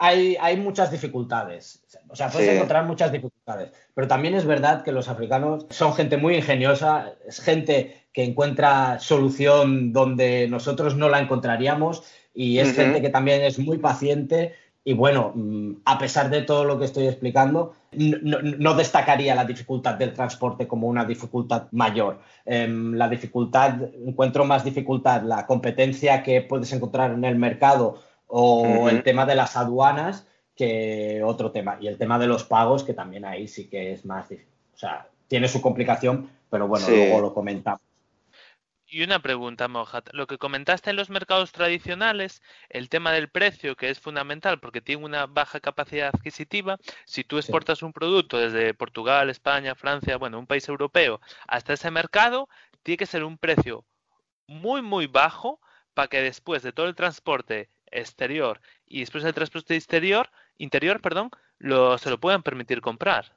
hay, 0.04 0.36
hay, 0.40 0.56
muchas 0.56 0.90
dificultades. 0.90 1.82
O 2.08 2.16
sea, 2.16 2.28
puedes 2.28 2.48
encontrar 2.48 2.84
muchas 2.84 3.10
dificultades. 3.10 3.70
Pero 3.94 4.08
también 4.08 4.34
es 4.34 4.44
verdad 4.44 4.82
que 4.82 4.92
los 4.92 5.08
africanos 5.08 5.66
son 5.70 5.94
gente 5.94 6.16
muy 6.16 6.36
ingeniosa, 6.36 7.14
es 7.26 7.40
gente 7.40 8.06
que 8.12 8.24
encuentra 8.24 8.98
solución 9.00 9.92
donde 9.92 10.46
nosotros 10.48 10.96
no 10.96 11.08
la 11.08 11.20
encontraríamos 11.20 12.02
y 12.32 12.58
es 12.58 12.74
gente 12.74 13.00
que 13.00 13.10
también 13.10 13.42
es 13.42 13.58
muy 13.58 13.78
paciente 13.78 14.54
y 14.86 14.92
bueno, 14.92 15.32
mm, 15.34 15.76
a 15.86 15.98
pesar 15.98 16.28
de 16.28 16.42
todo 16.42 16.64
lo 16.64 16.78
que 16.78 16.84
estoy 16.84 17.06
explicando, 17.06 17.72
no, 17.92 18.74
destacaría 18.74 19.34
la 19.34 19.46
dificultad 19.46 19.94
del 19.94 20.12
transporte 20.12 20.68
como 20.68 20.88
una 20.88 21.06
dificultad 21.06 21.68
mayor. 21.72 22.20
Em, 22.44 22.92
la 22.92 23.08
dificultad, 23.08 23.80
encuentro 24.06 24.44
más 24.44 24.62
dificultad 24.62 25.22
la 25.22 25.46
competencia 25.46 26.22
que 26.22 26.42
puedes 26.42 26.70
encontrar 26.74 27.12
en 27.12 27.24
el 27.24 27.36
mercado 27.36 28.02
o 28.26 28.88
el 28.88 29.02
tema 29.02 29.26
de 29.26 29.34
las 29.34 29.56
aduanas 29.56 30.26
que 30.56 31.22
otro 31.24 31.50
tema. 31.50 31.78
Y 31.80 31.88
el 31.88 31.98
tema 31.98 32.18
de 32.18 32.26
los 32.26 32.44
pagos, 32.44 32.84
que 32.84 32.94
también 32.94 33.24
ahí 33.24 33.48
sí 33.48 33.68
que 33.68 33.92
es 33.92 34.04
más 34.04 34.28
difícil. 34.28 34.52
O 34.74 34.78
sea, 34.78 35.08
tiene 35.28 35.48
su 35.48 35.60
complicación, 35.60 36.30
pero 36.50 36.68
bueno, 36.68 36.86
luego 36.88 37.20
lo 37.20 37.34
comentamos. 37.34 37.80
Y 38.86 39.02
una 39.02 39.18
pregunta, 39.18 39.66
Mojat. 39.66 40.10
Lo 40.12 40.28
que 40.28 40.38
comentaste 40.38 40.90
en 40.90 40.96
los 40.96 41.10
mercados 41.10 41.50
tradicionales, 41.50 42.42
el 42.68 42.88
tema 42.88 43.10
del 43.10 43.28
precio, 43.28 43.74
que 43.74 43.90
es 43.90 43.98
fundamental 43.98 44.60
porque 44.60 44.80
tiene 44.80 45.04
una 45.04 45.26
baja 45.26 45.58
capacidad 45.58 46.12
adquisitiva, 46.14 46.78
si 47.04 47.24
tú 47.24 47.38
exportas 47.38 47.82
un 47.82 47.92
producto 47.92 48.38
desde 48.38 48.72
Portugal, 48.72 49.30
España, 49.30 49.74
Francia, 49.74 50.16
bueno, 50.16 50.38
un 50.38 50.46
país 50.46 50.68
europeo, 50.68 51.20
hasta 51.48 51.72
ese 51.72 51.90
mercado, 51.90 52.48
tiene 52.84 52.98
que 52.98 53.06
ser 53.06 53.24
un 53.24 53.36
precio 53.36 53.84
muy, 54.46 54.80
muy 54.80 55.08
bajo 55.08 55.60
para 55.94 56.06
que 56.06 56.22
después 56.22 56.62
de 56.62 56.72
todo 56.72 56.86
el 56.86 56.94
transporte 56.94 57.70
exterior 57.94 58.60
y 58.86 59.00
después 59.00 59.24
del 59.24 59.34
transporte 59.34 59.74
exterior, 59.74 60.28
interior, 60.58 61.00
perdón, 61.00 61.30
lo, 61.58 61.96
se 61.98 62.10
lo 62.10 62.18
puedan 62.18 62.42
permitir 62.42 62.80
comprar. 62.80 63.32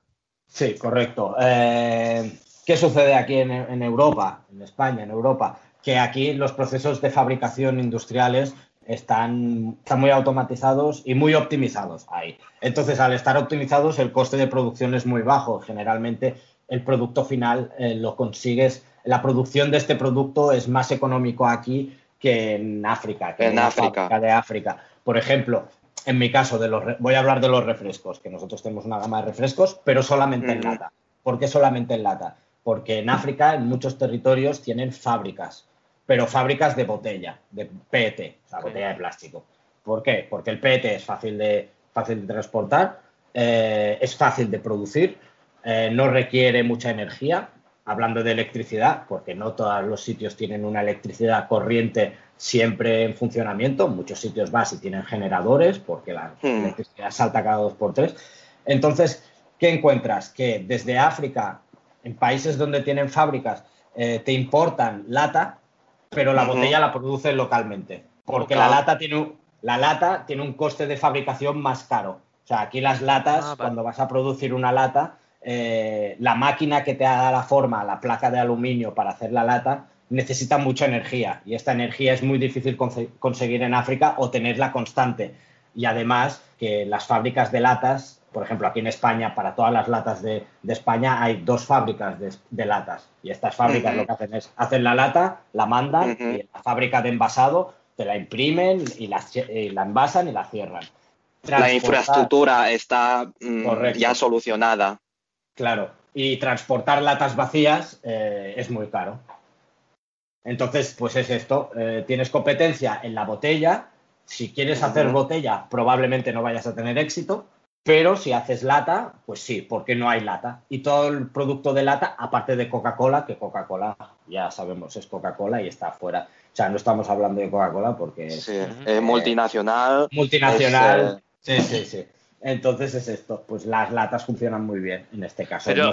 Sí, 0.48 0.76
correcto. 0.76 1.36
Eh, 1.40 2.40
¿Qué 2.66 2.76
sucede 2.76 3.16
aquí 3.16 3.36
en, 3.36 3.82
Europa, 3.82 4.46
en 4.52 4.62
España, 4.62 5.04
en 5.04 5.12
Europa? 5.12 5.60
Que 5.82 5.98
aquí 5.98 6.34
los 6.34 6.52
procesos 6.52 7.00
de 7.00 7.10
fabricación 7.10 7.80
industriales 7.80 8.54
están, 8.86 9.78
están, 9.80 10.00
muy 10.00 10.10
automatizados 10.10 11.02
y 11.06 11.14
muy 11.14 11.34
optimizados 11.34 12.06
ahí. 12.10 12.38
Entonces, 12.60 13.00
al 13.00 13.14
estar 13.14 13.38
optimizados, 13.38 14.00
el 14.00 14.12
coste 14.12 14.38
de 14.38 14.48
producción 14.48 14.96
es 14.96 15.06
muy 15.06 15.22
bajo. 15.22 15.60
Generalmente, 15.60 16.36
el 16.68 16.84
producto 16.84 17.24
final 17.24 17.72
eh, 17.78 17.96
lo 17.96 18.16
consigues. 18.16 18.84
La 19.06 19.22
producción 19.22 19.72
de 19.72 19.78
este 19.78 19.96
producto 19.96 20.52
es 20.52 20.68
más 20.68 20.92
económico 20.92 21.48
aquí 21.48 21.98
que 22.20 22.56
en 22.56 22.86
África, 22.86 23.36
que 23.36 23.48
en, 23.48 23.60
África. 23.60 24.20
de 24.20 24.32
África. 24.32 24.78
Por 25.04 25.18
ejemplo, 25.18 25.68
en 26.06 26.18
mi 26.18 26.32
caso, 26.32 26.58
de 26.58 26.68
los, 26.68 26.98
voy 27.00 27.16
a 27.16 27.20
hablar 27.20 27.42
de 27.42 27.50
los 27.50 27.66
refrescos, 27.66 28.20
que 28.20 28.30
nosotros 28.30 28.64
tenemos 28.64 28.86
una 28.86 29.00
gama 29.00 29.22
de 29.22 29.28
refrescos, 29.28 29.80
pero 29.84 30.04
solamente 30.04 30.52
en 30.52 30.62
lata. 30.62 30.92
¿Por 31.24 31.38
qué 31.40 31.48
solamente 31.48 31.94
en 31.94 32.04
lata? 32.04 32.38
porque 32.68 33.00
en 33.00 33.10
África, 33.10 33.54
en 33.54 33.66
muchos 33.66 33.98
territorios, 33.98 34.62
tienen 34.62 34.92
fábricas, 34.92 35.70
pero 36.06 36.28
fábricas 36.28 36.76
de 36.76 36.84
botella, 36.84 37.40
de 37.50 37.66
PET, 37.90 38.40
o 38.46 38.50
sea, 38.50 38.60
botella 38.60 38.90
de 38.90 38.96
plástico. 38.96 39.46
¿Por 39.86 40.04
qué? 40.04 40.28
Porque 40.30 40.50
el 40.50 40.60
PET 40.60 40.84
es 40.84 41.06
fácil 41.06 41.38
de, 41.38 41.70
fácil 41.94 42.20
de 42.20 42.34
transportar, 42.34 43.00
eh, 43.34 43.98
es 44.02 44.18
fácil 44.18 44.52
de 44.52 44.60
producir, 44.60 45.18
eh, 45.64 45.90
no 45.94 46.10
requiere 46.10 46.62
mucha 46.62 46.90
energía, 46.90 47.48
hablando 47.88 48.22
de 48.22 48.34
electricidad, 48.34 49.06
porque 49.08 49.34
no 49.34 49.54
todos 49.54 49.84
los 49.86 50.04
sitios 50.04 50.36
tienen 50.36 50.66
una 50.66 50.82
electricidad 50.82 51.48
corriente 51.48 52.18
siempre 52.36 53.06
en 53.06 53.16
funcionamiento, 53.16 53.88
muchos 53.88 54.20
sitios 54.20 54.52
vas 54.52 54.74
y 54.74 54.78
tienen 54.78 55.04
generadores, 55.04 55.80
porque 55.80 56.12
la 56.12 56.34
hmm. 56.42 56.48
electricidad 56.48 57.12
salta 57.12 57.44
cada 57.44 57.56
dos 57.56 57.74
por 57.74 57.94
tres. 57.94 58.16
Entonces, 58.66 59.24
¿qué 59.58 59.70
encuentras? 59.70 60.30
Que 60.30 60.64
desde 60.68 61.00
África 61.00 61.62
en 62.04 62.16
países 62.16 62.58
donde 62.58 62.82
tienen 62.82 63.10
fábricas 63.10 63.64
eh, 63.96 64.20
te 64.20 64.34
importan 64.34 65.06
lata, 65.08 65.60
pero 66.10 66.34
la 66.34 66.44
botella 66.44 66.80
la 66.80 66.92
producen 66.92 67.38
localmente. 67.38 68.04
Porque 68.26 68.56
la, 68.56 68.70
lata 68.70 68.98
tiene 68.98 69.16
un, 69.16 69.36
la 69.62 69.78
lata 69.78 70.26
tiene 70.28 70.42
un 70.42 70.54
coste 70.54 70.88
de 70.88 70.98
fabricación 70.98 71.62
más 71.62 71.86
caro. 71.86 72.20
O 72.44 72.48
sea, 72.48 72.62
aquí 72.62 72.82
las 72.82 73.02
latas, 73.02 73.46
ah, 73.46 73.56
cuando 73.58 73.82
vas 73.82 74.00
a 74.00 74.10
producir 74.10 74.54
una 74.54 74.74
lata, 74.74 75.18
eh, 75.50 76.18
la 76.20 76.36
máquina 76.36 76.84
que 76.84 76.94
te 76.94 77.06
da 77.06 77.32
la 77.32 77.44
forma, 77.44 77.86
la 77.86 78.02
placa 78.02 78.30
de 78.30 78.40
aluminio 78.40 78.94
para 78.94 79.12
hacer 79.12 79.32
la 79.32 79.46
lata, 79.46 79.86
necesita 80.10 80.58
mucha 80.58 80.86
energía. 80.86 81.42
Y 81.46 81.56
esta 81.56 81.72
energía 81.72 82.14
es 82.14 82.22
muy 82.22 82.38
difícil 82.38 82.76
conseguir 82.76 83.64
en 83.64 83.74
África 83.74 84.16
o 84.18 84.30
tenerla 84.30 84.74
constante. 84.74 85.34
Y 85.74 85.86
además 85.86 86.44
que 86.60 86.86
las 86.86 87.08
fábricas 87.08 87.52
de 87.54 87.62
latas 87.62 88.18
por 88.38 88.44
ejemplo, 88.44 88.68
aquí 88.68 88.82
en 88.82 88.88
España, 88.88 89.34
para 89.34 89.56
todas 89.56 89.74
las 89.74 89.88
latas 89.88 90.22
de, 90.22 90.44
España 90.68 91.24
hay 91.24 91.42
dos 91.44 91.66
fábricas 91.66 92.18
de, 92.20 92.66
latas. 92.66 93.10
Y 93.24 93.32
estas 93.32 93.56
fábricas 93.56 93.96
lo 93.96 94.06
que 94.06 94.12
hacen 94.12 94.34
es, 94.36 94.52
hacen 94.58 94.84
la 94.84 94.94
lata, 94.94 95.40
la 95.54 95.66
mandan, 95.66 96.12
y 96.20 96.44
la 96.54 96.62
fábrica 96.62 97.02
de 97.02 97.10
envasado 97.10 97.74
te 97.96 98.06
la 98.06 98.16
imprimen 98.16 98.84
y 99.00 99.08
la, 99.08 99.24
envasan 99.84 100.28
y 100.28 100.34
la 100.34 100.46
cierran. 100.46 100.84
La 101.48 101.74
infraestructura 101.74 102.70
está 102.70 103.32
mm, 103.40 103.94
ya 103.96 104.14
solucionada. 104.14 105.00
Claro, 105.58 105.90
y 106.14 106.38
transportar 106.38 107.02
latas 107.02 107.36
vacías 107.36 108.00
eh, 108.04 108.54
es 108.58 108.70
muy 108.70 108.88
caro. 108.88 109.20
Entonces, 110.44 110.96
pues 110.98 111.16
es 111.16 111.32
esto, 111.32 111.72
eh, 111.76 112.04
tienes 112.06 112.30
competencia 112.30 113.00
en 113.04 113.16
la 113.16 113.26
botella, 113.26 113.88
si 114.24 114.54
quieres 114.54 114.84
hacer 114.84 115.08
botella 115.08 115.66
probablemente 115.70 116.32
no 116.32 116.44
vayas 116.44 116.68
a 116.68 116.76
tener 116.76 116.98
éxito, 117.00 117.48
pero 117.84 118.16
si 118.16 118.34
haces 118.34 118.62
lata, 118.64 119.14
pues 119.26 119.40
sí, 119.40 119.62
porque 119.62 119.96
no 119.96 120.10
hay 120.10 120.22
lata. 120.22 120.62
Y 120.70 120.80
todo 120.80 121.08
el 121.08 121.28
producto 121.28 121.74
de 121.74 121.84
lata, 121.84 122.16
aparte 122.20 122.56
de 122.56 122.70
Coca-Cola, 122.70 123.26
que 123.26 123.38
Coca-Cola 123.38 123.98
ya 124.28 124.52
sabemos 124.52 124.96
es 124.96 125.08
Coca-Cola 125.08 125.62
y 125.62 125.70
está 125.70 125.92
fuera. 125.92 126.28
O 126.54 126.56
sea, 126.56 126.70
no 126.70 126.76
estamos 126.78 127.10
hablando 127.10 127.42
de 127.42 127.50
Coca-Cola 127.50 127.98
porque 127.98 128.28
es, 128.28 129.02
multinacional. 129.02 130.08
Multinacional. 130.12 131.22
Eh, 131.46 131.62
sí, 131.62 131.62
sí, 131.62 131.86
sí. 131.86 132.08
Entonces 132.42 132.94
es 132.94 133.08
esto, 133.08 133.44
pues 133.48 133.66
las 133.66 133.92
latas 133.92 134.26
funcionan 134.26 134.66
muy 134.66 134.80
bien 134.80 135.08
en 135.12 135.24
este 135.24 135.46
caso. 135.46 135.70
Pero 135.70 135.92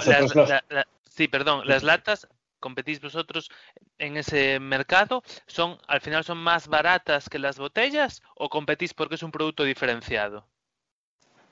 sí, 1.09 1.27
perdón, 1.27 1.67
las 1.67 1.83
latas 1.83 2.27
competís 2.59 2.99
vosotros 2.99 3.51
en 3.99 4.17
ese 4.17 4.59
mercado, 4.59 5.23
son 5.45 5.77
al 5.87 6.01
final 6.01 6.23
son 6.23 6.39
más 6.39 6.67
baratas 6.67 7.29
que 7.29 7.39
las 7.39 7.59
botellas 7.59 8.23
o 8.35 8.49
competís 8.49 8.93
porque 8.93 9.15
es 9.15 9.23
un 9.23 9.31
producto 9.31 9.63
diferenciado? 9.63 10.45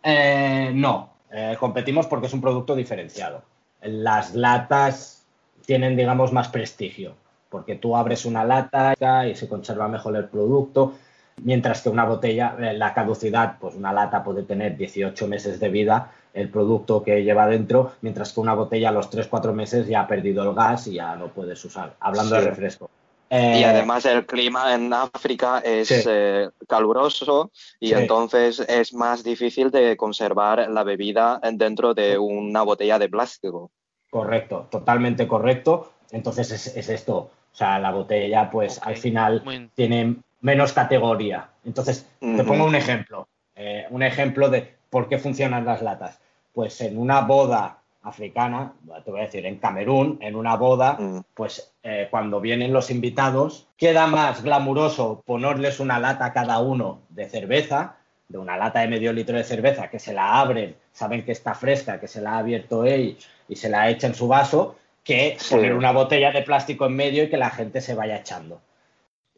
Eh, 0.01 0.71
no, 0.73 1.13
eh, 1.31 1.55
competimos 1.59 2.07
porque 2.07 2.27
es 2.27 2.33
un 2.33 2.41
producto 2.41 2.75
diferenciado. 2.75 3.43
Las 3.81 4.33
latas 4.33 5.23
tienen, 5.65 5.95
digamos, 5.95 6.33
más 6.33 6.49
prestigio, 6.49 7.15
porque 7.49 7.75
tú 7.75 7.95
abres 7.95 8.25
una 8.25 8.43
lata 8.43 8.95
y 9.27 9.35
se 9.35 9.47
conserva 9.47 9.87
mejor 9.87 10.15
el 10.15 10.25
producto, 10.25 10.95
mientras 11.41 11.81
que 11.81 11.89
una 11.89 12.05
botella, 12.05 12.55
eh, 12.59 12.73
la 12.73 12.93
caducidad, 12.93 13.57
pues 13.59 13.75
una 13.75 13.93
lata 13.93 14.23
puede 14.23 14.43
tener 14.43 14.77
18 14.77 15.27
meses 15.27 15.59
de 15.59 15.69
vida 15.69 16.11
el 16.33 16.49
producto 16.49 17.03
que 17.03 17.23
lleva 17.23 17.47
dentro, 17.47 17.93
mientras 18.01 18.33
que 18.33 18.39
una 18.39 18.55
botella 18.55 18.89
a 18.89 18.91
los 18.91 19.09
3-4 19.11 19.53
meses 19.53 19.87
ya 19.87 20.01
ha 20.01 20.07
perdido 20.07 20.43
el 20.43 20.55
gas 20.55 20.87
y 20.87 20.95
ya 20.95 21.15
no 21.15 21.27
puedes 21.27 21.63
usar, 21.63 21.95
hablando 21.99 22.35
de 22.35 22.41
refresco. 22.41 22.89
y 23.29 23.35
eh, 23.35 23.65
además 23.65 24.05
el 24.05 24.25
clima 24.25 24.73
en 24.73 24.91
África 24.93 25.59
es 25.59 25.91
eh, 26.07 26.49
caluroso 26.67 27.51
y 27.79 27.93
entonces 27.93 28.59
es 28.61 28.93
más 28.93 29.23
difícil 29.23 29.69
de 29.69 29.95
conservar 29.95 30.67
la 30.69 30.83
bebida 30.83 31.39
dentro 31.53 31.93
de 31.93 32.17
una 32.17 32.63
botella 32.63 32.97
de 32.97 33.09
plástico. 33.09 33.69
Correcto, 34.09 34.67
totalmente 34.69 35.27
correcto. 35.27 35.93
Entonces 36.11 36.51
es, 36.51 36.89
esto. 36.89 37.15
O 37.17 37.55
sea, 37.55 37.79
la 37.79 37.91
botella, 37.91 38.49
pues 38.51 38.79
al 38.83 38.97
final 38.97 39.43
tiene 39.73 40.17
menos 40.43 40.73
categoría. 40.73 41.49
Entonces, 41.65 42.07
te 42.19 42.43
pongo 42.43 42.65
un 42.65 42.75
ejemplo. 42.75 43.27
Eh, 43.55 43.85
un 43.89 44.03
ejemplo 44.03 44.49
de 44.49 44.75
por 44.89 45.07
qué 45.09 45.17
funcionan 45.17 45.65
las 45.65 45.81
latas. 45.81 46.19
Pues 46.53 46.79
en 46.81 46.99
una 46.99 47.21
boda 47.21 47.79
africana, 48.03 48.73
te 49.05 49.09
voy 49.09 49.21
a 49.21 49.23
decir, 49.23 49.45
en 49.45 49.57
Camerún, 49.57 50.19
en 50.21 50.35
una 50.35 50.57
boda, 50.57 50.99
pues 51.33 51.73
eh, 51.81 52.09
cuando 52.11 52.41
vienen 52.41 52.73
los 52.73 52.91
invitados, 52.91 53.67
queda 53.77 54.05
más 54.07 54.43
glamuroso 54.43 55.23
ponerles 55.25 55.79
una 55.79 55.97
lata 55.97 56.25
a 56.25 56.33
cada 56.33 56.59
uno 56.59 56.99
de 57.09 57.29
cerveza, 57.29 57.95
de 58.27 58.37
una 58.37 58.57
lata 58.57 58.81
de 58.81 58.89
medio 58.89 59.13
litro 59.13 59.37
de 59.37 59.45
cerveza, 59.45 59.89
que 59.89 59.99
se 59.99 60.11
la 60.11 60.41
abren, 60.41 60.75
saben 60.91 61.23
que 61.23 61.31
está 61.31 61.55
fresca, 61.55 62.01
que 62.01 62.09
se 62.09 62.19
la 62.19 62.33
ha 62.33 62.39
abierto 62.39 62.83
él 62.83 63.17
y 63.47 63.55
se 63.55 63.69
la 63.69 63.89
echa 63.89 64.07
en 64.07 64.15
su 64.15 64.27
vaso, 64.27 64.75
que 65.05 65.37
poner 65.49 65.73
una 65.73 65.93
botella 65.93 66.31
de 66.31 66.41
plástico 66.41 66.85
en 66.85 66.97
medio 66.97 67.23
y 67.23 67.29
que 67.29 67.37
la 67.37 67.49
gente 67.49 67.79
se 67.79 67.95
vaya 67.95 68.17
echando. 68.17 68.59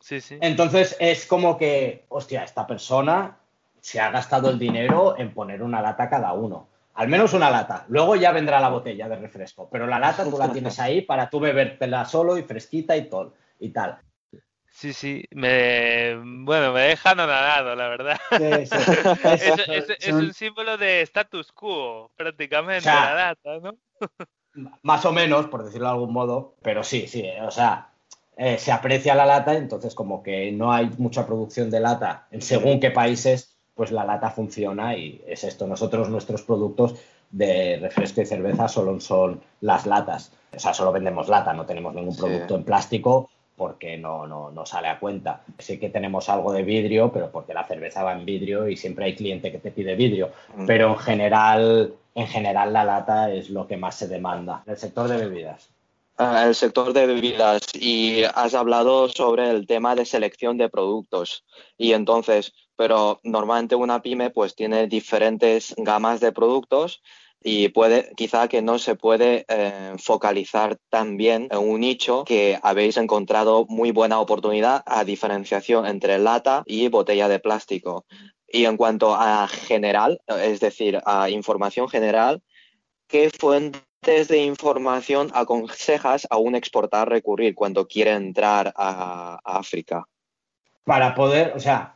Sí, 0.06 0.22
sí. 0.22 0.38
Entonces 0.40 0.96
es 1.00 1.26
como 1.26 1.58
que, 1.58 2.06
hostia, 2.10 2.44
esta 2.44 2.68
persona 2.68 3.40
se 3.82 4.00
ha 4.00 4.12
gastado 4.12 4.52
el 4.52 4.60
dinero 4.60 5.18
en 5.18 5.34
poner 5.34 5.64
una 5.64 5.82
lata 5.82 6.04
a 6.04 6.10
cada 6.12 6.32
uno. 6.34 6.68
Al 6.94 7.08
menos 7.08 7.34
una 7.34 7.50
lata. 7.50 7.86
Luego 7.88 8.16
ya 8.16 8.32
vendrá 8.32 8.60
la 8.60 8.70
botella 8.70 9.10
de 9.10 9.16
refresco. 9.16 9.68
Pero 9.72 9.88
la 9.88 9.98
lata 9.98 10.24
tú 10.24 10.38
la 10.38 10.52
tienes 10.52 10.80
ahí 10.80 11.02
para 11.02 11.28
tú 11.28 11.40
bebértela 11.40 12.06
solo 12.06 12.38
y 12.38 12.44
fresquita 12.44 12.96
y, 12.96 13.10
todo, 13.10 13.34
y 13.60 13.70
tal. 13.70 13.98
Sí, 14.70 14.94
sí, 14.94 15.26
me, 15.32 16.14
bueno, 16.22 16.72
me 16.72 16.82
dejan 16.82 17.20
anonadado, 17.20 17.76
la 17.76 17.88
verdad. 17.88 18.20
Sí, 18.30 18.66
sí. 18.68 18.78
Es, 20.00 20.14
un 20.14 20.32
símbolo 20.36 20.78
de 20.78 21.02
status 21.02 21.52
quo, 21.52 22.12
prácticamente, 22.16 22.86
la 22.86 23.16
lata, 23.16 23.60
¿no? 23.60 23.76
más 24.84 25.04
o 25.04 25.12
menos, 25.12 25.48
por 25.48 25.64
decirlo 25.64 25.88
de 25.88 25.94
algún 25.94 26.14
modo, 26.14 26.58
pero 26.62 26.84
sí, 26.84 27.08
sí, 27.08 27.28
o 27.42 27.50
sea, 27.50 27.95
eh, 28.38 28.58
se 28.58 28.72
aprecia 28.72 29.16
la 29.16 29.26
lata, 29.26 29.56
entonces 29.56 29.96
como 29.96 30.22
que 30.22 30.52
no 30.52 30.74
hay 30.74 30.90
mucha 30.98 31.26
producción 31.26 31.70
de 31.70 31.80
lata 31.80 32.28
en 32.32 32.42
según 32.42 32.80
qué 32.80 32.92
países, 32.92 33.56
pues 33.74 33.92
la 33.92 34.04
lata 34.04 34.30
funciona 34.30 34.96
y 34.98 35.22
es 35.28 35.44
esto. 35.44 35.68
Nosotros, 35.68 36.10
nuestros 36.10 36.42
productos 36.42 36.96
de 37.32 37.78
refresco 37.82 38.22
y 38.22 38.26
cerveza 38.26 38.68
solo 38.68 39.00
son 39.00 39.42
las 39.62 39.86
latas. 39.86 40.32
O 40.56 40.60
sea, 40.60 40.74
solo 40.74 40.92
vendemos 40.92 41.28
lata, 41.28 41.54
no 41.54 41.66
tenemos 41.66 41.94
ningún 41.94 42.16
producto 42.16 42.56
en 42.56 42.64
plástico 42.64 43.30
porque 43.56 43.98
no, 43.98 44.28
no, 44.28 44.52
no, 44.52 44.66
sale 44.66 44.90
a 44.90 45.00
cuenta. 45.00 45.42
Sí 45.60 45.80
que 45.80 45.90
tenemos 45.90 46.28
algo 46.30 46.52
de 46.52 46.64
vidrio, 46.64 47.12
pero 47.12 47.32
porque 47.32 47.54
la 47.54 47.66
cerveza 47.66 48.04
va 48.04 48.14
en 48.14 48.26
vidrio 48.26 48.68
y 48.68 48.76
siempre 48.76 49.06
hay 49.06 49.16
cliente 49.16 49.52
que 49.52 49.60
te 49.60 49.72
pide 49.72 49.96
vidrio. 49.96 50.32
Mm. 50.56 50.66
Pero 50.66 50.90
en 50.90 50.98
general, 50.98 51.94
en 52.16 52.28
general 52.28 52.74
la 52.74 52.84
lata 52.84 53.32
es 53.32 53.50
lo 53.50 53.68
que 53.68 53.78
más 53.78 53.96
se 53.96 54.08
demanda. 54.08 54.64
En 54.66 54.74
el 54.74 54.78
sector 54.78 55.08
de 55.08 55.18
bebidas. 55.18 55.70
Ah, 56.18 56.46
el 56.48 56.56
sector 56.56 56.94
de 56.94 57.08
bebidas 57.08 57.62
y 57.74 58.24
has 58.24 58.54
hablado 58.54 59.10
sobre 59.10 59.50
el 59.50 59.68
tema 59.68 59.96
de 59.96 60.06
selección 60.06 60.58
de 60.58 60.70
productos 60.70 61.44
y 61.78 61.92
entonces, 61.92 62.54
pero 62.78 63.20
normalmente 63.24 63.76
una 63.76 64.02
pyme 64.02 64.30
pues 64.30 64.56
tiene 64.56 64.88
diferentes 64.88 65.74
gamas 65.78 66.22
de 66.22 66.32
productos 66.32 67.02
y 67.44 67.68
puede, 67.68 68.14
quizá 68.16 68.48
que 68.48 68.62
no 68.62 68.80
se 68.80 68.96
puede 68.96 69.46
eh, 69.50 69.94
focalizar 69.98 70.78
tan 70.90 71.18
bien 71.18 71.50
en 71.52 71.58
un 71.58 71.82
nicho 71.82 72.24
que 72.24 72.58
habéis 72.64 72.96
encontrado 72.96 73.66
muy 73.68 73.92
buena 73.92 74.22
oportunidad 74.22 74.84
a 74.86 75.04
diferenciación 75.04 75.86
entre 75.86 76.18
lata 76.18 76.64
y 76.66 76.88
botella 76.88 77.28
de 77.28 77.40
plástico. 77.40 78.06
Y 78.48 78.66
en 78.66 78.78
cuanto 78.78 79.14
a 79.14 79.50
general, 79.50 80.22
es 80.28 80.62
decir, 80.62 81.02
a 81.06 81.30
información 81.30 81.90
general, 81.90 82.42
¿qué 83.08 83.30
fuentes 84.06 84.28
de 84.28 84.38
información 84.38 85.32
aconsejas 85.34 86.28
a 86.30 86.38
un 86.38 86.54
exportador 86.54 87.10
recurrir 87.10 87.56
cuando 87.56 87.88
quiere 87.88 88.12
entrar 88.12 88.72
a 88.78 89.40
África? 89.44 90.08
Para 90.84 91.16
poder, 91.16 91.54
o 91.56 91.60
sea, 91.60 91.96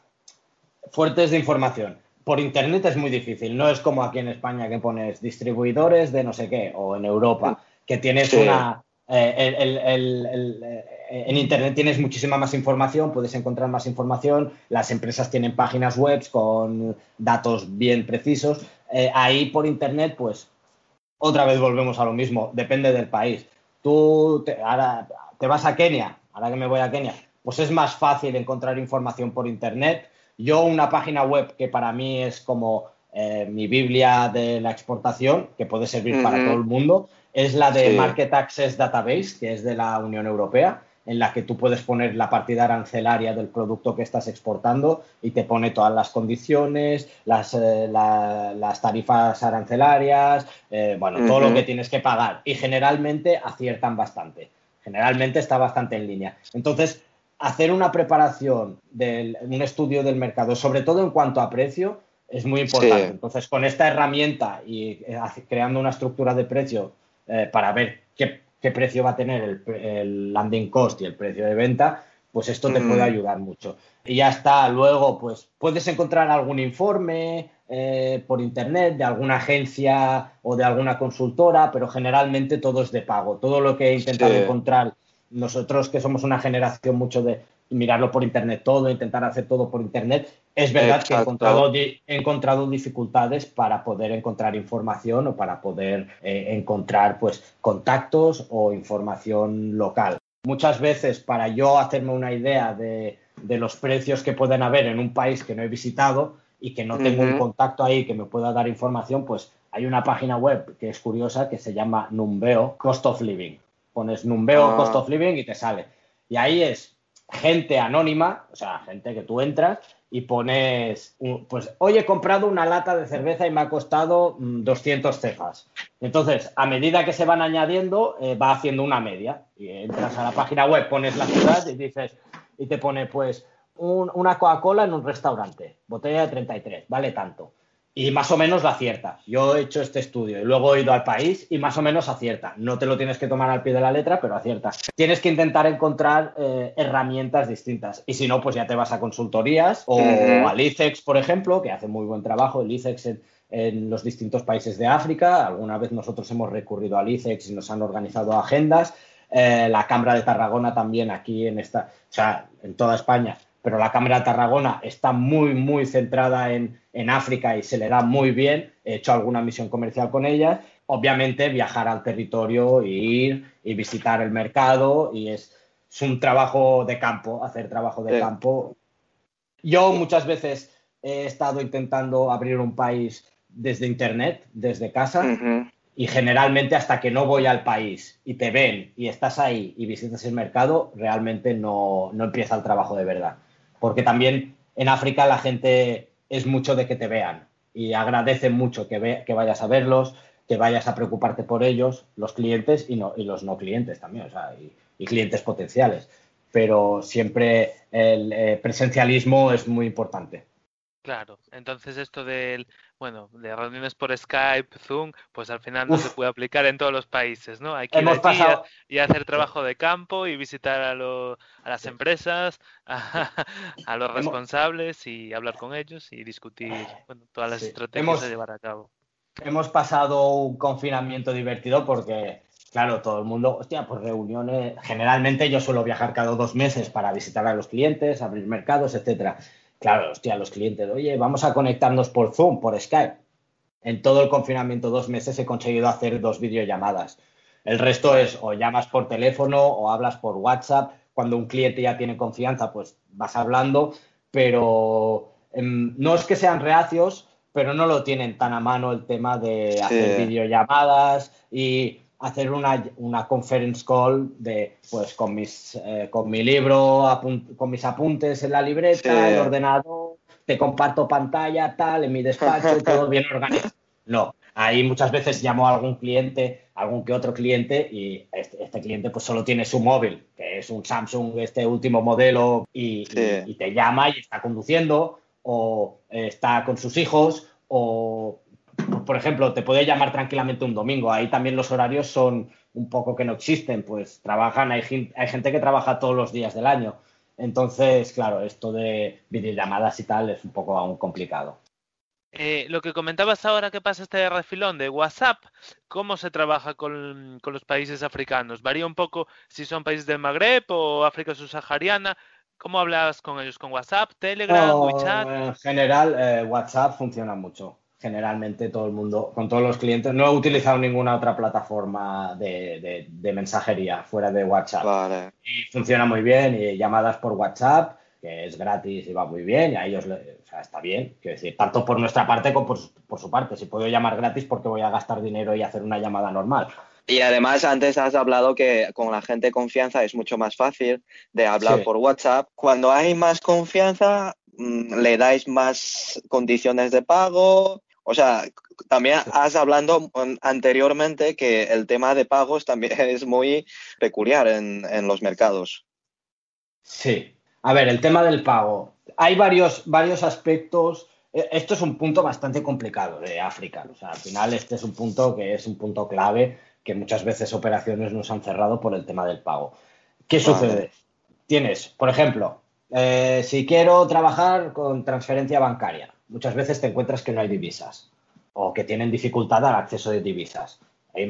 fuentes 0.91 1.29
de 1.29 1.37
información 1.37 1.97
por 2.23 2.39
internet 2.39 2.86
es 2.86 2.97
muy 2.97 3.12
difícil. 3.12 3.55
No 3.55 3.69
es 3.69 3.79
como 3.79 4.03
aquí 4.03 4.19
en 4.19 4.27
España 4.27 4.67
que 4.69 4.79
pones 4.79 5.21
distribuidores 5.21 6.12
de 6.12 6.23
no 6.23 6.34
sé 6.34 6.49
qué, 6.49 6.73
o 6.75 6.95
en 6.95 7.05
Europa, 7.05 7.60
que 7.86 7.97
tienes 7.97 8.34
una. 8.34 8.84
Eh, 9.07 9.55
eh, 9.57 10.86
en 11.10 11.38
internet 11.38 11.73
tienes 11.73 11.99
muchísima 11.99 12.38
más 12.38 12.53
información, 12.53 13.12
puedes 13.12 13.34
encontrar 13.36 13.69
más 13.69 13.88
información. 13.88 14.51
Las 14.69 14.91
empresas 14.91 15.31
tienen 15.31 15.55
páginas 15.55 15.97
web 15.97 16.23
con 16.29 16.95
datos 17.17 17.77
bien 17.77 18.05
precisos. 18.05 18.65
Eh, 18.93 19.12
ahí 19.13 19.47
por 19.47 19.65
internet, 19.65 20.15
pues 20.17 20.47
otra 21.19 21.45
vez 21.45 21.60
volvemos 21.60 21.99
a 21.99 22.05
lo 22.05 22.13
mismo, 22.13 22.49
depende 22.53 22.91
del 22.91 23.08
país. 23.08 23.45
Tú 23.84 24.43
ahora 24.65 25.08
te 25.38 25.47
vas 25.47 25.65
a 25.65 25.75
Kenia, 25.75 26.17
ahora 26.34 26.49
que 26.49 26.55
me 26.55 26.67
voy 26.67 26.79
a 26.79 26.89
Kenia, 26.89 27.13
pues 27.43 27.60
es 27.60 27.71
más 27.71 27.95
fácil 27.95 28.36
encontrar 28.36 28.77
información 28.77 29.32
por 29.32 29.47
internet. 29.47 30.10
Yo 30.38 30.63
una 30.63 30.89
página 30.89 31.23
web 31.23 31.55
que 31.58 31.67
para 31.67 31.91
mí 31.91 32.23
es 32.23 32.39
como 32.41 32.86
eh, 33.13 33.47
mi 33.49 33.67
Biblia 33.67 34.29
de 34.34 34.62
la 34.62 34.71
exportación, 34.71 35.49
que 35.58 35.65
puede 35.65 35.88
servir 35.88 36.23
para 36.23 36.43
todo 36.43 36.53
el 36.53 36.63
mundo, 36.63 37.10
es 37.34 37.53
la 37.53 37.71
de 37.71 37.95
Market 37.95 38.34
Access 38.34 38.77
Database, 38.77 39.38
que 39.39 39.53
es 39.53 39.63
de 39.63 39.75
la 39.75 39.99
Unión 39.99 40.25
Europea, 40.25 40.82
en 41.10 41.17
la 41.17 41.34
que 41.34 41.41
tú 41.41 41.58
puedes 41.58 41.82
poner 41.82 42.13
la 42.13 42.30
partida 42.30 42.65
arancelaria 42.65 43.34
del 43.34 43.48
producto 43.48 43.95
que 43.95 44.04
estás 44.04 44.28
exportando 44.28 45.04
y 45.24 45.32
te 45.32 45.43
pone 45.43 45.72
todas 45.72 45.91
las 45.91 46.10
condiciones, 46.10 47.10
las, 47.26 47.56
eh, 47.56 47.89
las 47.91 48.80
tarifas 48.80 49.41
arancelarias, 49.41 50.45
eh, 50.69 50.98
bueno, 51.00 51.26
todo 51.26 51.39
lo 51.39 51.54
que 51.56 51.63
tienes 51.63 51.89
que 51.89 52.00
pagar. 52.00 52.41
Y 52.45 52.54
generalmente 52.54 53.41
aciertan 53.43 53.98
bastante. 53.98 54.52
Generalmente 54.84 55.39
está 55.39 55.58
bastante 55.58 55.95
en 55.95 56.06
línea. 56.06 56.38
Entonces, 56.54 57.02
hacer 57.39 57.72
una 57.72 57.91
preparación, 57.91 58.78
de 58.91 59.36
un 59.41 59.63
estudio 59.63 60.04
del 60.04 60.15
mercado, 60.15 60.56
sobre 60.56 60.84
todo 60.84 61.04
en 61.04 61.10
cuanto 61.10 61.41
a 61.41 61.50
precio, 61.50 62.02
es 62.28 62.45
muy 62.45 62.62
importante. 62.62 63.08
Entonces, 63.08 63.48
con 63.48 63.65
esta 63.65 63.88
herramienta 63.88 64.62
y 64.63 65.02
eh, 65.08 65.19
creando 65.50 65.80
una 65.80 65.89
estructura 65.89 66.36
de 66.36 66.45
precio 66.45 66.91
eh, 67.26 67.50
para 67.52 67.72
ver 67.72 68.02
qué, 68.15 68.41
precio 68.62 69.04
va 69.04 69.12
a 69.12 69.15
tener 69.15 69.62
el, 69.67 70.34
landing 70.34 70.69
cost 70.69 71.02
y 71.02 71.06
el 71.06 71.15
precio 71.15 71.45
de 71.45 71.56
venta, 71.56 72.04
pues 72.32 72.50
esto 72.50 72.72
te 72.72 72.82
puede 72.82 73.02
ayudar 73.02 73.39
mucho. 73.39 73.78
Y 74.06 74.15
ya 74.15 74.30
está, 74.30 74.69
luego, 74.69 75.17
pues 75.17 75.50
puedes 75.58 75.88
encontrar 75.88 76.30
algún 76.30 76.60
informe 76.60 77.50
eh, 77.69 78.24
por 78.28 78.41
internet 78.41 78.98
de 78.98 79.04
alguna 79.04 79.38
agencia 79.38 80.34
o 80.41 80.56
de 80.56 80.63
alguna 80.63 80.98
consultora, 80.98 81.72
pero 81.72 81.88
generalmente 81.88 82.58
todo 82.58 82.84
es 82.84 82.91
de 82.91 83.02
pago. 83.02 83.38
Todo 83.38 83.62
lo 83.62 83.78
que 83.78 83.89
he 83.89 83.93
intentado 83.93 84.34
encontrar 84.34 84.93
nosotros 85.30 85.89
que 85.89 86.02
somos 86.02 86.24
una 86.24 86.39
generación 86.39 86.95
mucho 86.95 87.22
de 87.22 87.41
mirarlo 87.69 88.12
por 88.12 88.23
internet 88.23 88.62
todo, 88.63 88.89
intentar 88.89 89.23
hacer 89.23 89.47
todo 89.47 89.69
por 89.69 89.82
internet, 89.82 90.32
es 90.55 90.73
verdad 90.73 91.03
que 91.03 91.13
he 91.13 91.17
encontrado, 91.17 91.73
he 91.73 92.01
encontrado, 92.08 92.69
dificultades 92.69 93.45
para 93.45 93.84
poder 93.84 94.12
encontrar 94.12 94.55
información 94.55 95.27
o 95.27 95.36
para 95.36 95.62
poder 95.62 96.08
eh, 96.21 96.47
encontrar 96.49 97.19
pues 97.19 97.55
contactos 97.62 98.47
o 98.49 98.73
información 98.73 99.77
local. 99.77 100.17
Muchas 100.45 100.79
veces 100.79 101.19
para 101.19 101.47
yo 101.47 101.77
hacerme 101.77 102.13
una 102.13 102.34
idea 102.34 102.73
de, 102.73 103.19
los 103.41 103.75
precios 103.75 104.23
que 104.23 104.34
pueden 104.34 104.63
haber 104.63 104.88
en 104.88 104.99
un 104.99 105.13
país 105.13 105.43
que 105.43 105.55
no 105.55 105.63
he 105.63 105.67
visitado 105.67 106.38
y 106.60 106.73
que 106.73 106.84
no 106.84 106.97
tengo 106.97 107.23
un 107.23 107.38
contacto 107.38 107.84
ahí 107.84 108.05
que 108.05 108.13
me 108.13 108.25
pueda 108.25 108.51
dar 108.51 108.67
información, 108.67 109.25
pues 109.25 109.53
hay 109.71 109.86
una 109.86 110.03
página 110.03 110.36
web 110.36 110.77
que 110.77 110.89
es 110.89 110.99
curiosa 110.99 111.49
que 111.49 111.58
se 111.58 111.73
llama 111.73 112.08
Numbeo 112.12 112.75
Cost 112.77 113.05
of 113.05 113.21
Living 113.21 113.58
pones 113.99 114.23
Numbeo 114.25 114.65
ah. 114.65 114.77
Cost 114.77 114.95
of 114.95 115.10
Living 115.10 115.36
y 115.36 115.43
te 115.43 115.55
sale. 115.55 115.86
Y 116.29 116.38
ahí 116.38 116.63
es 116.63 116.95
gente 117.31 117.79
anónima, 117.79 118.45
o 118.51 118.55
sea, 118.55 118.79
gente 118.79 119.13
que 119.13 119.23
tú 119.23 119.41
entras 119.41 119.79
y 120.11 120.21
pones, 120.21 121.17
pues, 121.47 121.75
hoy 121.77 121.97
he 121.97 122.05
comprado 122.05 122.47
una 122.47 122.65
lata 122.65 122.95
de 122.95 123.05
cerveza 123.05 123.45
y 123.45 123.51
me 123.51 123.61
ha 123.61 123.69
costado 123.69 124.35
200 124.39 125.15
mm, 125.15 125.19
cefas. 125.19 125.69
Entonces, 126.01 126.51
a 126.55 126.65
medida 126.65 127.05
que 127.05 127.13
se 127.13 127.25
van 127.25 127.41
añadiendo, 127.41 128.17
eh, 128.19 128.35
va 128.35 128.51
haciendo 128.51 128.83
una 128.83 128.99
media. 128.99 129.43
Y 129.55 129.69
entras 129.69 130.17
a 130.17 130.23
la 130.23 130.31
página 130.31 130.65
web, 130.65 130.89
pones 130.89 131.15
la 131.15 131.25
ciudad 131.25 131.67
y 131.67 131.75
dices, 131.75 132.17
y 132.57 132.65
te 132.65 132.77
pone, 132.77 133.05
pues, 133.05 133.45
una 133.75 134.37
Coca-Cola 134.37 134.83
en 134.83 134.93
un 134.93 135.05
restaurante, 135.05 135.77
botella 135.87 136.23
de 136.23 136.27
33, 136.27 136.85
vale 136.89 137.11
tanto 137.11 137.53
y 137.93 138.12
más 138.12 138.32
o 138.32 138.38
menos 138.38 138.63
la 138.63 138.71
acierta. 138.71 139.19
Yo 139.25 139.56
he 139.56 139.62
hecho 139.62 139.82
este 139.82 139.99
estudio 139.99 140.39
y 140.39 140.45
luego 140.45 140.75
he 140.75 140.82
ido 140.82 140.93
al 140.93 141.04
país 141.04 141.47
y 141.49 141.58
más 141.58 141.78
o 141.78 141.82
menos 141.82 142.08
acierta. 142.08 142.54
No 142.58 142.78
te 142.78 142.86
lo 142.86 142.97
tienes 142.97 143.17
que 143.17 143.28
tomar 143.28 143.49
al 143.49 143.63
pie 143.63 143.73
de 143.73 143.82
la 143.82 143.91
letra, 143.91 144.21
pero 144.21 144.36
acierta. 144.36 144.71
Tienes 144.95 145.19
que 145.19 145.30
intentar 145.30 145.65
encontrar 145.65 146.34
eh, 146.38 146.73
herramientas 146.78 147.49
distintas 147.49 148.04
y 148.06 148.13
si 148.13 148.28
no, 148.28 148.41
pues 148.41 148.56
ya 148.56 148.67
te 148.67 148.75
vas 148.75 148.91
a 148.91 148.99
consultorías 148.99 149.84
o 149.88 149.99
al 149.99 150.62
ICEX, 150.62 151.02
por 151.02 151.17
ejemplo, 151.17 151.62
que 151.62 151.71
hace 151.71 151.88
muy 151.88 152.06
buen 152.06 152.23
trabajo, 152.23 152.62
el 152.62 152.71
ICEX 152.71 153.06
en, 153.08 153.21
en, 153.49 153.89
los 153.89 154.04
distintos 154.04 154.43
países 154.43 154.78
de 154.78 154.88
África. 154.88 155.47
Alguna 155.47 155.78
vez 155.78 155.91
nosotros 155.91 156.30
hemos 156.32 156.52
recurrido 156.52 156.97
al 156.97 157.10
ICEX 157.10 157.49
y 157.49 157.56
nos 157.56 157.69
han 157.71 157.82
organizado 157.82 158.34
agendas. 158.34 158.93
eh, 159.32 159.67
la 159.69 159.86
Cámara 159.88 160.15
de 160.15 160.23
Tarragona 160.23 160.73
también 160.73 161.12
aquí 161.12 161.45
en 161.47 161.60
esta, 161.60 161.91
o 161.91 162.13
sea, 162.13 162.47
en 162.63 162.75
toda 162.75 162.95
España, 162.95 163.38
pero 163.62 163.78
la 163.78 163.91
Cámara 163.91 164.19
de 164.19 164.26
Tarragona 164.26 164.80
está 164.84 165.12
muy, 165.12 165.54
muy 165.54 165.86
centrada 165.86 166.54
en, 166.54 166.80
en 166.93 167.10
África 167.10 167.58
y 167.58 167.63
se 167.63 167.78
le 167.78 167.89
da 167.89 168.02
muy 168.02 168.32
bien. 168.32 168.72
He 168.86 168.95
hecho 168.95 169.13
alguna 169.13 169.41
misión 169.41 169.69
comercial 169.69 170.10
con 170.10 170.26
ellas. 170.26 170.60
Obviamente 170.86 171.50
viajar 171.50 171.88
al 171.88 172.02
territorio 172.04 172.82
e 172.82 172.88
ir 172.89 173.45
y 173.63 173.74
visitar 173.74 174.22
el 174.22 174.32
mercado 174.32 175.12
y 175.13 175.30
es, 175.30 175.56
es 175.91 176.02
un 176.02 176.19
trabajo 176.19 176.86
de 176.86 176.98
campo, 177.00 177.43
hacer 177.43 177.69
trabajo 177.69 178.04
de 178.04 178.13
Sí. 178.15 178.19
campo. 178.19 178.76
Yo 179.62 179.91
muchas 179.91 180.26
veces 180.26 180.74
he 181.04 181.26
estado 181.26 181.62
intentando 181.62 182.32
abrir 182.32 182.58
un 182.58 182.76
país 182.76 183.26
desde 183.50 183.88
internet, 183.88 184.45
desde 184.54 184.91
casa, 184.91 185.26
y 185.95 186.08
generalmente 186.08 186.76
hasta 186.76 187.02
que 187.02 187.12
no 187.12 187.26
voy 187.26 187.45
al 187.45 187.63
país 187.63 188.22
y 188.24 188.36
te 188.36 188.52
ven 188.52 188.93
y 188.95 189.08
estás 189.10 189.38
ahí 189.38 189.74
y 189.78 189.86
visitas 189.86 190.24
el 190.24 190.34
mercado, 190.34 190.93
realmente 190.95 191.54
no, 191.54 192.12
no 192.13 192.24
empieza 192.26 192.56
el 192.56 192.63
trabajo 192.63 192.95
de 192.95 193.04
verdad. 193.04 193.36
Porque 193.79 194.03
también 194.03 194.55
en 194.75 194.89
África 194.89 195.25
la 195.27 195.37
gente 195.37 196.09
es 196.29 196.45
mucho 196.45 196.75
de 196.75 196.87
que 196.87 196.95
te 196.95 197.07
vean 197.07 197.47
y 197.73 197.93
agradecen 197.93 198.53
mucho 198.53 198.87
que, 198.87 198.99
ve- 198.99 199.23
que 199.25 199.33
vayas 199.33 199.61
a 199.61 199.67
verlos, 199.67 200.15
que 200.47 200.57
vayas 200.57 200.87
a 200.87 200.95
preocuparte 200.95 201.43
por 201.43 201.63
ellos, 201.63 202.05
los 202.15 202.33
clientes 202.33 202.89
y, 202.89 202.95
no, 202.95 203.13
y 203.15 203.23
los 203.23 203.43
no 203.43 203.57
clientes 203.57 203.99
también, 203.99 204.25
o 204.25 204.29
sea, 204.29 204.53
y, 204.59 204.71
y 204.97 205.05
clientes 205.05 205.41
potenciales. 205.41 206.09
Pero 206.51 207.01
siempre 207.03 207.73
el 207.91 208.33
eh, 208.33 208.59
presencialismo 208.61 209.51
es 209.51 209.67
muy 209.67 209.85
importante. 209.85 210.45
Claro, 211.03 211.39
entonces 211.51 211.97
esto 211.97 212.23
del, 212.25 212.67
bueno, 212.99 213.29
de 213.31 213.55
reuniones 213.55 213.95
por 213.95 214.15
Skype, 214.15 214.77
Zoom, 214.79 215.13
pues 215.31 215.49
al 215.49 215.62
final 215.62 215.88
no 215.88 215.97
se 215.97 216.09
puede 216.09 216.29
aplicar 216.29 216.65
en 216.65 216.77
todos 216.77 216.91
los 216.91 217.07
países, 217.07 217.62
¿no? 217.62 217.73
Hay 217.75 217.88
que 217.88 217.99
ir 218.01 218.07
allí 218.09 218.19
pasado, 218.19 218.63
y 218.89 218.97
hacer 218.99 219.23
trabajo 219.25 219.63
de 219.63 219.75
campo 219.75 220.27
y 220.27 220.35
visitar 220.35 220.81
a, 220.81 220.93
lo- 220.95 221.38
a 221.63 221.69
las 221.69 221.85
empresas, 221.85 222.59
a, 222.85 223.31
a 223.85 223.97
los 223.97 224.09
Hemos- 224.09 224.15
responsables 224.25 225.07
y 225.07 225.33
hablar 225.33 225.55
con 225.57 225.73
ellos 225.73 226.12
y 226.12 226.23
discutir, 226.25 226.73
bueno, 227.07 227.23
todas 227.31 227.49
las 227.49 227.62
Sí. 227.62 227.67
estrategias 227.67 228.03
Hemos- 228.03 228.23
a 228.23 228.27
llevar 228.27 228.51
a 228.51 228.59
cabo. 228.59 228.91
hemos 229.41 229.69
pasado 229.69 230.33
un 230.33 230.57
confinamiento 230.57 231.31
divertido 231.31 231.85
porque, 231.85 232.41
claro, 232.73 233.01
todo 233.01 233.19
el 233.19 233.25
mundo, 233.25 233.55
hostia, 233.57 233.88
pues 233.88 234.01
reuniones, 234.01 234.75
generalmente 234.83 235.49
yo 235.49 235.62
suelo 235.62 235.85
viajar 235.85 236.13
cada 236.13 236.31
dos 236.35 236.53
meses 236.55 236.89
para 236.89 237.13
visitar 237.13 237.47
a 237.47 237.53
los 237.53 237.69
clientes, 237.69 238.21
abrir 238.21 238.45
mercados, 238.45 238.93
etcétera. 238.95 239.38
Claro, 239.79 240.11
hostia, 240.11 240.35
los 240.35 240.51
clientes, 240.51 240.89
oye, 240.89 241.15
vamos 241.17 241.43
a 241.43 241.53
conectarnos 241.53 242.09
por 242.09 242.33
Zoom, 242.33 242.59
por 242.59 242.79
Skype. 242.79 243.15
En 243.81 244.01
todo 244.01 244.21
el 244.23 244.29
confinamiento, 244.29 244.89
dos 244.89 245.07
meses, 245.07 245.39
he 245.39 245.45
conseguido 245.45 245.87
hacer 245.87 246.19
dos 246.19 246.39
videollamadas. 246.41 247.17
El 247.63 247.79
resto 247.79 248.17
es 248.17 248.37
o 248.41 248.53
llamas 248.53 248.87
por 248.87 249.07
teléfono 249.07 249.61
o 249.65 249.89
hablas 249.89 250.17
por 250.17 250.35
WhatsApp. 250.35 250.91
Cuando 251.13 251.37
un 251.37 251.47
cliente 251.47 251.81
ya 251.81 251.97
tiene 251.97 252.17
confianza, 252.17 252.73
pues 252.73 252.97
vas 253.11 253.35
hablando, 253.35 253.93
pero 254.31 255.29
em, 255.53 255.93
no 255.97 256.15
es 256.15 256.25
que 256.25 256.35
sean 256.35 256.59
reacios, 256.59 257.27
pero 257.53 257.73
no 257.73 257.85
lo 257.87 258.03
tienen 258.03 258.37
tan 258.37 258.53
a 258.53 258.59
mano 258.59 258.91
el 258.91 259.05
tema 259.05 259.37
de 259.37 259.81
hacer 259.81 260.15
Sí. 260.15 260.25
videollamadas 260.25 261.31
y 261.51 261.99
hacer 262.19 262.51
una, 262.51 262.84
una 262.97 263.27
conference 263.27 263.84
call 263.86 264.29
de 264.39 264.77
pues 264.91 265.13
con 265.13 265.34
mis 265.36 265.79
eh, 265.84 266.08
con 266.12 266.29
mi 266.29 266.43
libro, 266.43 267.05
con 267.55 267.69
mis 267.69 267.86
apuntes 267.86 268.43
en 268.43 268.51
la 268.51 268.62
libreta, 268.62 268.99
Sí. 269.27 269.34
el 269.34 269.39
ordenador, 269.39 270.17
te 270.45 270.58
comparto 270.58 271.08
pantalla, 271.08 271.75
tal, 271.77 272.03
en 272.03 272.12
mi 272.12 272.21
despacho, 272.23 272.77
todo 272.84 273.08
bien 273.08 273.23
organizado. 273.34 273.73
No, 274.05 274.36
ahí 274.55 274.84
muchas 274.84 275.12
veces 275.12 275.41
llamo 275.43 275.67
a 275.67 275.75
algún 275.75 275.95
cliente, 275.95 276.65
algún 276.75 277.05
que 277.05 277.13
otro 277.13 277.34
cliente, 277.34 277.88
y 277.91 278.27
este, 278.32 278.63
este 278.63 278.82
cliente 278.82 279.12
pues 279.12 279.23
solo 279.23 279.43
tiene 279.43 279.63
su 279.65 279.79
móvil, 279.79 280.25
que 280.36 280.60
es 280.60 280.69
un 280.71 280.84
Samsung, 280.84 281.38
este 281.38 281.65
último 281.65 282.01
modelo, 282.01 282.67
y, 282.73 283.05
Sí. 283.05 283.43
y 283.45 283.53
te 283.55 283.71
llama 283.73 284.10
y 284.10 284.19
está 284.19 284.41
conduciendo, 284.41 285.19
o 285.43 285.99
eh, 286.10 286.27
está 286.27 286.65
con 286.65 286.77
sus 286.77 286.97
hijos, 286.97 287.47
o 287.67 288.39
por 289.06 289.15
ejemplo, 289.15 289.54
te 289.54 289.62
puede 289.62 289.86
llamar 289.86 290.12
tranquilamente 290.12 290.65
un 290.65 290.73
domingo. 290.73 291.12
Ahí 291.12 291.28
también 291.28 291.56
los 291.56 291.71
horarios 291.71 292.08
son 292.08 292.49
un 292.73 292.89
poco 292.89 293.15
que 293.15 293.25
no 293.25 293.34
existen, 293.34 293.84
pues 293.84 294.21
trabajan, 294.21 294.71
hay, 294.71 295.12
hay 295.15 295.28
gente 295.28 295.52
que 295.52 295.60
trabaja 295.60 295.99
todos 295.99 296.15
los 296.15 296.32
días 296.32 296.54
del 296.54 296.67
año. 296.67 296.95
Entonces, 297.38 298.12
claro, 298.13 298.41
esto 298.41 298.71
de 298.71 299.23
videollamadas 299.30 299.99
y 299.99 300.04
tal 300.04 300.30
es 300.30 300.43
un 300.43 300.52
poco 300.52 300.78
aún 300.78 300.97
complicado. 300.97 301.58
Eh, 302.32 302.67
lo 302.69 302.82
que 302.82 302.93
comentabas 302.93 303.43
ahora 303.45 303.71
que 303.71 303.82
pasa 303.82 304.04
este 304.04 304.30
refilón 304.30 304.78
de 304.78 304.89
WhatsApp, 304.89 305.43
¿cómo 305.88 306.15
se 306.15 306.30
trabaja 306.30 306.75
con, 306.75 307.39
con 307.41 307.54
los 307.54 307.65
países 307.65 308.04
africanos? 308.04 308.62
¿Varía 308.62 308.86
un 308.86 308.93
poco 308.93 309.28
si 309.47 309.65
son 309.65 309.84
países 309.84 310.06
del 310.06 310.19
Magreb 310.19 310.65
o 310.67 311.06
África 311.06 311.34
subsahariana? 311.34 312.15
¿Cómo 312.60 312.80
hablas 312.80 313.21
con 313.21 313.39
ellos? 313.39 313.58
¿Con 313.58 313.71
WhatsApp, 313.71 314.12
Telegram, 314.19 314.67
No, 314.67 314.82
WeChat? 314.82 315.28
En 315.30 315.56
general, 315.56 316.15
eh, 316.19 316.43
WhatsApp 316.43 316.97
funciona 316.97 317.34
mucho. 317.34 317.78
Generalmente 318.01 318.69
todo 318.69 318.85
el 318.85 318.93
mundo, 318.93 319.31
con 319.35 319.49
todos 319.49 319.62
los 319.62 319.77
clientes, 319.77 320.13
no 320.13 320.25
he 320.25 320.29
utilizado 320.29 320.77
ninguna 320.77 321.15
otra 321.17 321.35
plataforma 321.35 322.33
de, 322.35 322.79
de- 322.79 323.07
de 323.09 323.33
mensajería 323.33 324.03
fuera 324.03 324.31
de 324.31 324.45
WhatsApp. 324.45 324.85
Vale. 324.85 325.31
Y 325.43 325.69
funciona 325.71 326.05
muy 326.05 326.21
bien, 326.21 326.55
y 326.55 326.77
llamadas 326.77 327.17
por 327.17 327.33
WhatsApp, 327.33 327.97
que 328.21 328.45
es 328.45 328.57
gratis 328.57 329.05
y 329.07 329.12
va 329.13 329.25
muy 329.25 329.43
bien, 329.43 329.73
y 329.73 329.75
a 329.75 329.85
ellos, 329.85 330.05
le- 330.05 330.39
o 330.41 330.45
sea, 330.45 330.62
está 330.62 330.79
bien. 330.79 331.17
Quiero 331.21 331.35
decir, 331.35 331.57
tanto 331.57 331.83
por 331.83 331.99
nuestra 331.99 332.25
parte 332.25 332.53
como 332.53 332.67
por, 332.67 332.77
su- 332.77 332.93
por 333.05 333.19
su 333.19 333.29
parte. 333.29 333.57
Si 333.57 333.65
puedo 333.65 333.85
llamar 333.88 334.15
gratis, 334.15 334.45
porque 334.45 334.69
voy 334.69 334.81
a 334.81 334.89
gastar 334.89 335.21
dinero 335.21 335.53
y 335.53 335.62
hacer 335.62 335.83
una 335.83 335.99
llamada 335.99 336.31
normal? 336.31 336.67
Y 337.05 337.19
además 337.21 337.65
antes 337.65 337.97
has 337.97 338.15
hablado 338.15 338.55
que 338.55 338.91
con 338.93 339.12
la 339.12 339.21
gente 339.21 339.47
de 339.47 339.51
confianza 339.51 340.03
es 340.05 340.15
mucho 340.15 340.38
más 340.38 340.55
fácil 340.55 341.03
de 341.33 341.47
hablar 341.47 341.79
Sí. 341.79 341.83
por 341.83 341.97
WhatsApp. 341.97 342.47
Cuando 342.55 342.91
hay 342.91 343.13
más 343.15 343.41
confianza, 343.41 344.35
mm, 344.57 344.93
le 345.01 345.17
dais 345.17 345.47
más 345.47 346.21
condiciones 346.29 346.91
de 346.91 347.01
pago. 347.01 347.81
O 348.03 348.13
sea, 348.13 348.45
también 348.88 349.19
has 349.31 349.55
hablado 349.55 350.01
mm, 350.01 350.38
anteriormente 350.41 351.35
que 351.35 351.63
el 351.63 351.88
tema 351.88 352.15
de 352.15 352.25
pagos 352.25 352.65
también 352.65 352.93
es 352.99 353.25
muy 353.25 353.65
peculiar 353.99 354.47
en, 354.47 354.85
en 354.89 355.07
los 355.07 355.21
mercados. 355.21 355.85
Sí. 356.81 357.35
A 357.62 357.73
ver, 357.73 357.88
el 357.89 358.01
tema 358.01 358.23
del 358.23 358.43
pago. 358.43 358.93
Hay 359.17 359.35
varios, 359.35 359.83
varios 359.85 360.23
aspectos. 360.23 361.07
Eh, 361.33 361.49
Esto 361.51 361.73
es 361.73 361.81
un 361.81 361.97
punto 361.97 362.23
bastante 362.23 362.63
complicado 362.63 363.19
de 363.19 363.39
África. 363.39 363.85
O 363.91 363.95
sea, 363.95 364.09
al 364.09 364.17
final 364.17 364.53
este 364.53 364.75
es 364.75 364.83
un 364.83 364.93
punto 364.93 365.35
que 365.35 365.53
es 365.53 365.67
un 365.67 365.77
punto 365.77 366.07
clave 366.07 366.57
que 366.83 366.95
muchas 366.95 367.23
veces 367.23 367.53
operaciones 367.53 368.13
nos 368.13 368.31
han 368.31 368.41
cerrado 368.41 368.79
por 368.79 368.95
el 368.95 369.05
tema 369.05 369.25
del 369.25 369.41
pago. 369.41 369.73
¿Qué 370.27 370.39
sucede? 370.39 370.91
Tienes, 371.45 371.88
por 371.88 372.09
ejemplo, 372.09 372.62
eh, 372.91 373.43
si 373.45 373.65
quiero 373.65 374.07
trabajar 374.07 374.73
con 374.73 375.03
transferencia 375.03 375.59
bancaria, 375.59 376.13
muchas 376.29 376.55
veces 376.55 376.79
te 376.81 376.87
encuentras 376.87 377.21
que 377.21 377.31
no 377.31 377.41
hay 377.41 377.47
divisas 377.47 378.09
o 378.53 378.73
que 378.73 378.83
tienen 378.83 379.11
dificultad 379.11 379.65
al 379.65 379.75
acceso 379.75 380.11
de 380.11 380.21
divisas. 380.21 380.79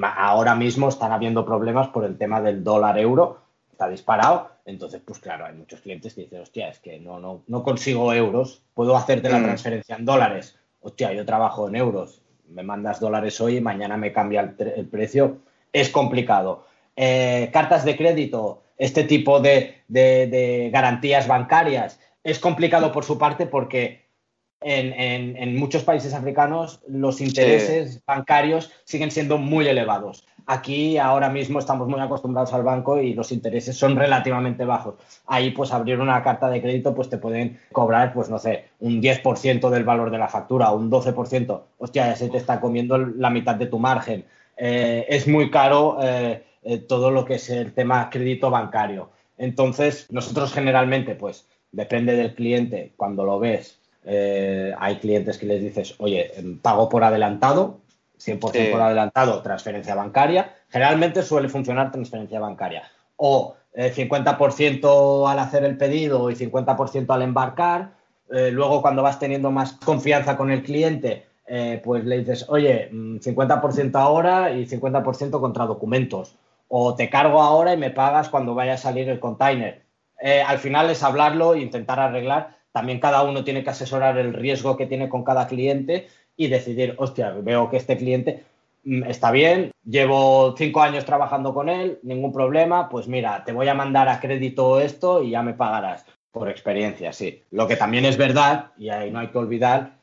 Ahora 0.04 0.56
mismo 0.56 0.90
están 0.90 1.12
habiendo 1.12 1.46
problemas 1.46 1.88
por 1.88 2.06
el 2.06 2.18
tema 2.18 2.42
del 2.42 2.64
dólar 2.64 2.98
euro, 3.00 3.40
está 3.72 3.88
disparado. 3.90 4.50
Entonces, 4.66 5.02
pues 5.04 5.20
claro, 5.20 5.46
hay 5.46 5.54
muchos 5.56 5.82
clientes 5.82 6.14
que 6.14 6.22
dicen, 6.22 6.42
hostia, 6.42 6.70
es 6.70 6.80
que 6.80 7.00
no, 7.00 7.20
no, 7.20 7.42
no 7.48 7.64
consigo 7.64 8.14
euros, 8.14 8.62
puedo 8.74 8.96
hacerte 8.96 9.30
la 9.30 9.40
Mm. 9.40 9.44
transferencia 9.44 9.96
en 9.96 10.06
dólares. 10.06 10.58
Hostia, 10.82 11.12
yo 11.14 11.26
trabajo 11.26 11.68
en 11.68 11.76
euros, 11.76 12.22
me 12.50 12.64
mandas 12.64 13.00
dólares 13.00 13.40
hoy 13.42 13.58
y 13.58 13.62
mañana 13.62 13.98
me 13.98 14.12
cambia 14.14 14.54
el, 14.58 14.88
precio. 14.88 15.38
Es 15.74 15.90
complicado. 15.90 16.66
Eh, 16.96 17.50
cartas 17.54 17.84
de 17.86 17.96
crédito, 17.98 18.62
este 18.78 19.04
tipo 19.04 19.40
de, 19.40 19.82
de- 19.88 20.28
de 20.28 20.70
garantías 20.72 21.28
bancarias, 21.28 22.00
es 22.24 22.38
complicado 22.40 22.92
por 22.92 23.06
su 23.06 23.18
parte 23.18 23.46
porque 23.46 24.06
en, 24.62 24.94
en- 24.94 25.38
en 25.38 25.56
muchos 25.58 25.84
países 25.84 26.14
africanos 26.14 26.82
los 26.88 27.22
intereses 27.22 28.02
bancarios 28.06 28.72
siguen 28.84 29.12
siendo 29.12 29.38
muy 29.38 29.68
elevados. 29.68 30.26
Aquí 30.46 30.98
ahora 30.98 31.30
mismo 31.30 31.60
estamos 31.60 31.88
muy 31.88 32.00
acostumbrados 32.00 32.52
al 32.54 32.64
banco 32.64 33.00
y 33.00 33.14
los 33.14 33.32
intereses 33.32 33.78
son 33.78 33.96
relativamente 33.96 34.66
bajos. 34.66 34.96
Ahí 35.28 35.52
pues 35.52 35.72
abrir 35.72 36.00
una 36.00 36.24
carta 36.24 36.50
de 36.50 36.60
crédito 36.62 36.96
pues 36.96 37.08
te 37.10 37.20
pueden 37.20 37.60
cobrar 37.72 38.14
pues 38.14 38.30
no 38.30 38.40
sé, 38.40 38.66
un 38.80 39.00
10% 39.00 39.70
del 39.70 39.84
valor 39.84 40.10
de 40.10 40.18
la 40.18 40.28
factura, 40.28 40.72
un 40.72 40.90
12%. 40.90 41.62
Hostia, 41.78 42.08
ya 42.08 42.16
se 42.16 42.30
te 42.30 42.38
está 42.38 42.60
comiendo 42.60 42.98
la 42.98 43.30
mitad 43.30 43.56
de 43.56 43.68
tu 43.68 43.78
margen. 43.78 44.26
Eh, 44.58 45.06
es 45.08 45.28
muy 45.28 45.52
caro 45.52 46.00
eh, 46.02 46.44
eh, 46.64 46.80
todo 46.80 47.12
lo 47.12 47.26
que 47.26 47.36
es 47.36 47.50
el 47.52 47.72
tema 47.74 48.10
crédito 48.10 48.50
bancario. 48.50 49.12
Entonces, 49.38 50.08
nosotros 50.10 50.52
generalmente 50.52 51.16
pues 51.16 51.48
depende 51.72 52.16
del 52.16 52.34
cliente, 52.34 52.92
cuando 52.98 53.24
lo 53.24 53.40
ves, 53.40 53.79
eh, 54.06 54.74
hay 54.78 54.98
clientes 54.98 55.38
que 55.38 55.46
les 55.46 55.62
dices, 55.62 55.96
oye, 56.00 56.32
em, 56.40 56.60
pago 56.60 56.90
por 56.90 57.04
adelantado, 57.04 57.80
100% 58.18 58.66
Sí. 58.68 58.72
por 58.72 58.82
adelantado, 58.82 59.42
transferencia 59.42 59.96
bancaria. 59.96 60.54
Generalmente 60.70 61.24
suele 61.24 61.50
funcionar 61.50 61.92
transferencia 61.92 62.40
bancaria. 62.40 62.84
O 63.18 63.56
eh, 63.74 63.92
50% 63.94 65.28
al 65.30 65.40
hacer 65.40 65.64
el 65.64 65.78
pedido 65.78 66.30
y 66.32 66.36
50% 66.36 67.14
al 67.14 67.22
embarcar. 67.22 67.92
Eh, 68.32 68.50
luego, 68.52 68.82
cuando 68.82 69.04
vas 69.04 69.20
teniendo 69.20 69.52
más 69.52 69.74
confianza 69.74 70.36
con 70.38 70.52
el 70.52 70.64
cliente, 70.64 71.26
eh, 71.48 71.82
pues 71.84 72.04
le 72.06 72.20
dices, 72.20 72.46
oye, 72.50 72.90
mm, 72.92 73.18
50% 73.20 74.00
ahora 74.00 74.52
y 74.52 74.66
50% 74.66 75.40
contra 75.40 75.66
documentos. 75.66 76.36
o 76.72 76.94
te 76.94 77.10
cargo 77.10 77.42
ahora 77.42 77.74
y 77.74 77.78
me 77.78 77.90
pagas 77.90 78.30
cuando 78.30 78.54
vaya 78.54 78.74
a 78.76 78.78
salir 78.78 79.10
el 79.10 79.20
container. 79.20 79.82
Eh, 80.22 80.44
al 80.44 80.60
final 80.60 80.88
es 80.92 81.02
hablarlo 81.02 81.56
e 81.56 81.62
intentar 81.62 82.00
arreglar. 82.00 82.59
También 82.72 83.00
cada 83.00 83.24
uno 83.24 83.44
tiene 83.44 83.64
que 83.64 83.70
asesorar 83.70 84.18
el 84.18 84.34
riesgo 84.34 84.78
que 84.78 84.86
tiene 84.86 85.10
con 85.10 85.24
cada 85.24 85.48
cliente 85.48 86.08
y 86.36 86.48
decidir, 86.48 86.96
hostia, 86.98 87.32
veo 87.32 87.70
que 87.70 87.78
este 87.78 87.98
cliente 87.98 88.44
mm, 88.84 89.04
está 89.06 89.32
bien, 89.32 89.72
llevo 89.84 90.56
cinco 90.58 90.82
años 90.82 91.06
trabajando 91.06 91.54
con 91.54 91.70
él, 91.70 92.00
ningún 92.04 92.32
problema, 92.32 92.90
pues 92.90 93.08
mira, 93.08 93.44
te 93.44 93.52
voy 93.52 93.68
a 93.68 93.74
mandar 93.74 94.08
a 94.08 94.20
crédito 94.20 94.80
esto 94.80 95.24
y 95.24 95.32
ya 95.32 95.42
me 95.42 95.54
pagarás. 95.54 96.06
Por 96.32 96.48
experiencia, 96.48 97.12
sí. 97.12 97.42
Lo 97.50 97.68
que 97.68 97.76
también 97.76 98.06
es 98.06 98.16
verdad, 98.16 98.68
y 98.78 98.90
ahí 98.90 99.10
no 99.10 99.20
hay 99.20 99.30
que 99.30 99.38
olvidar, 99.40 99.98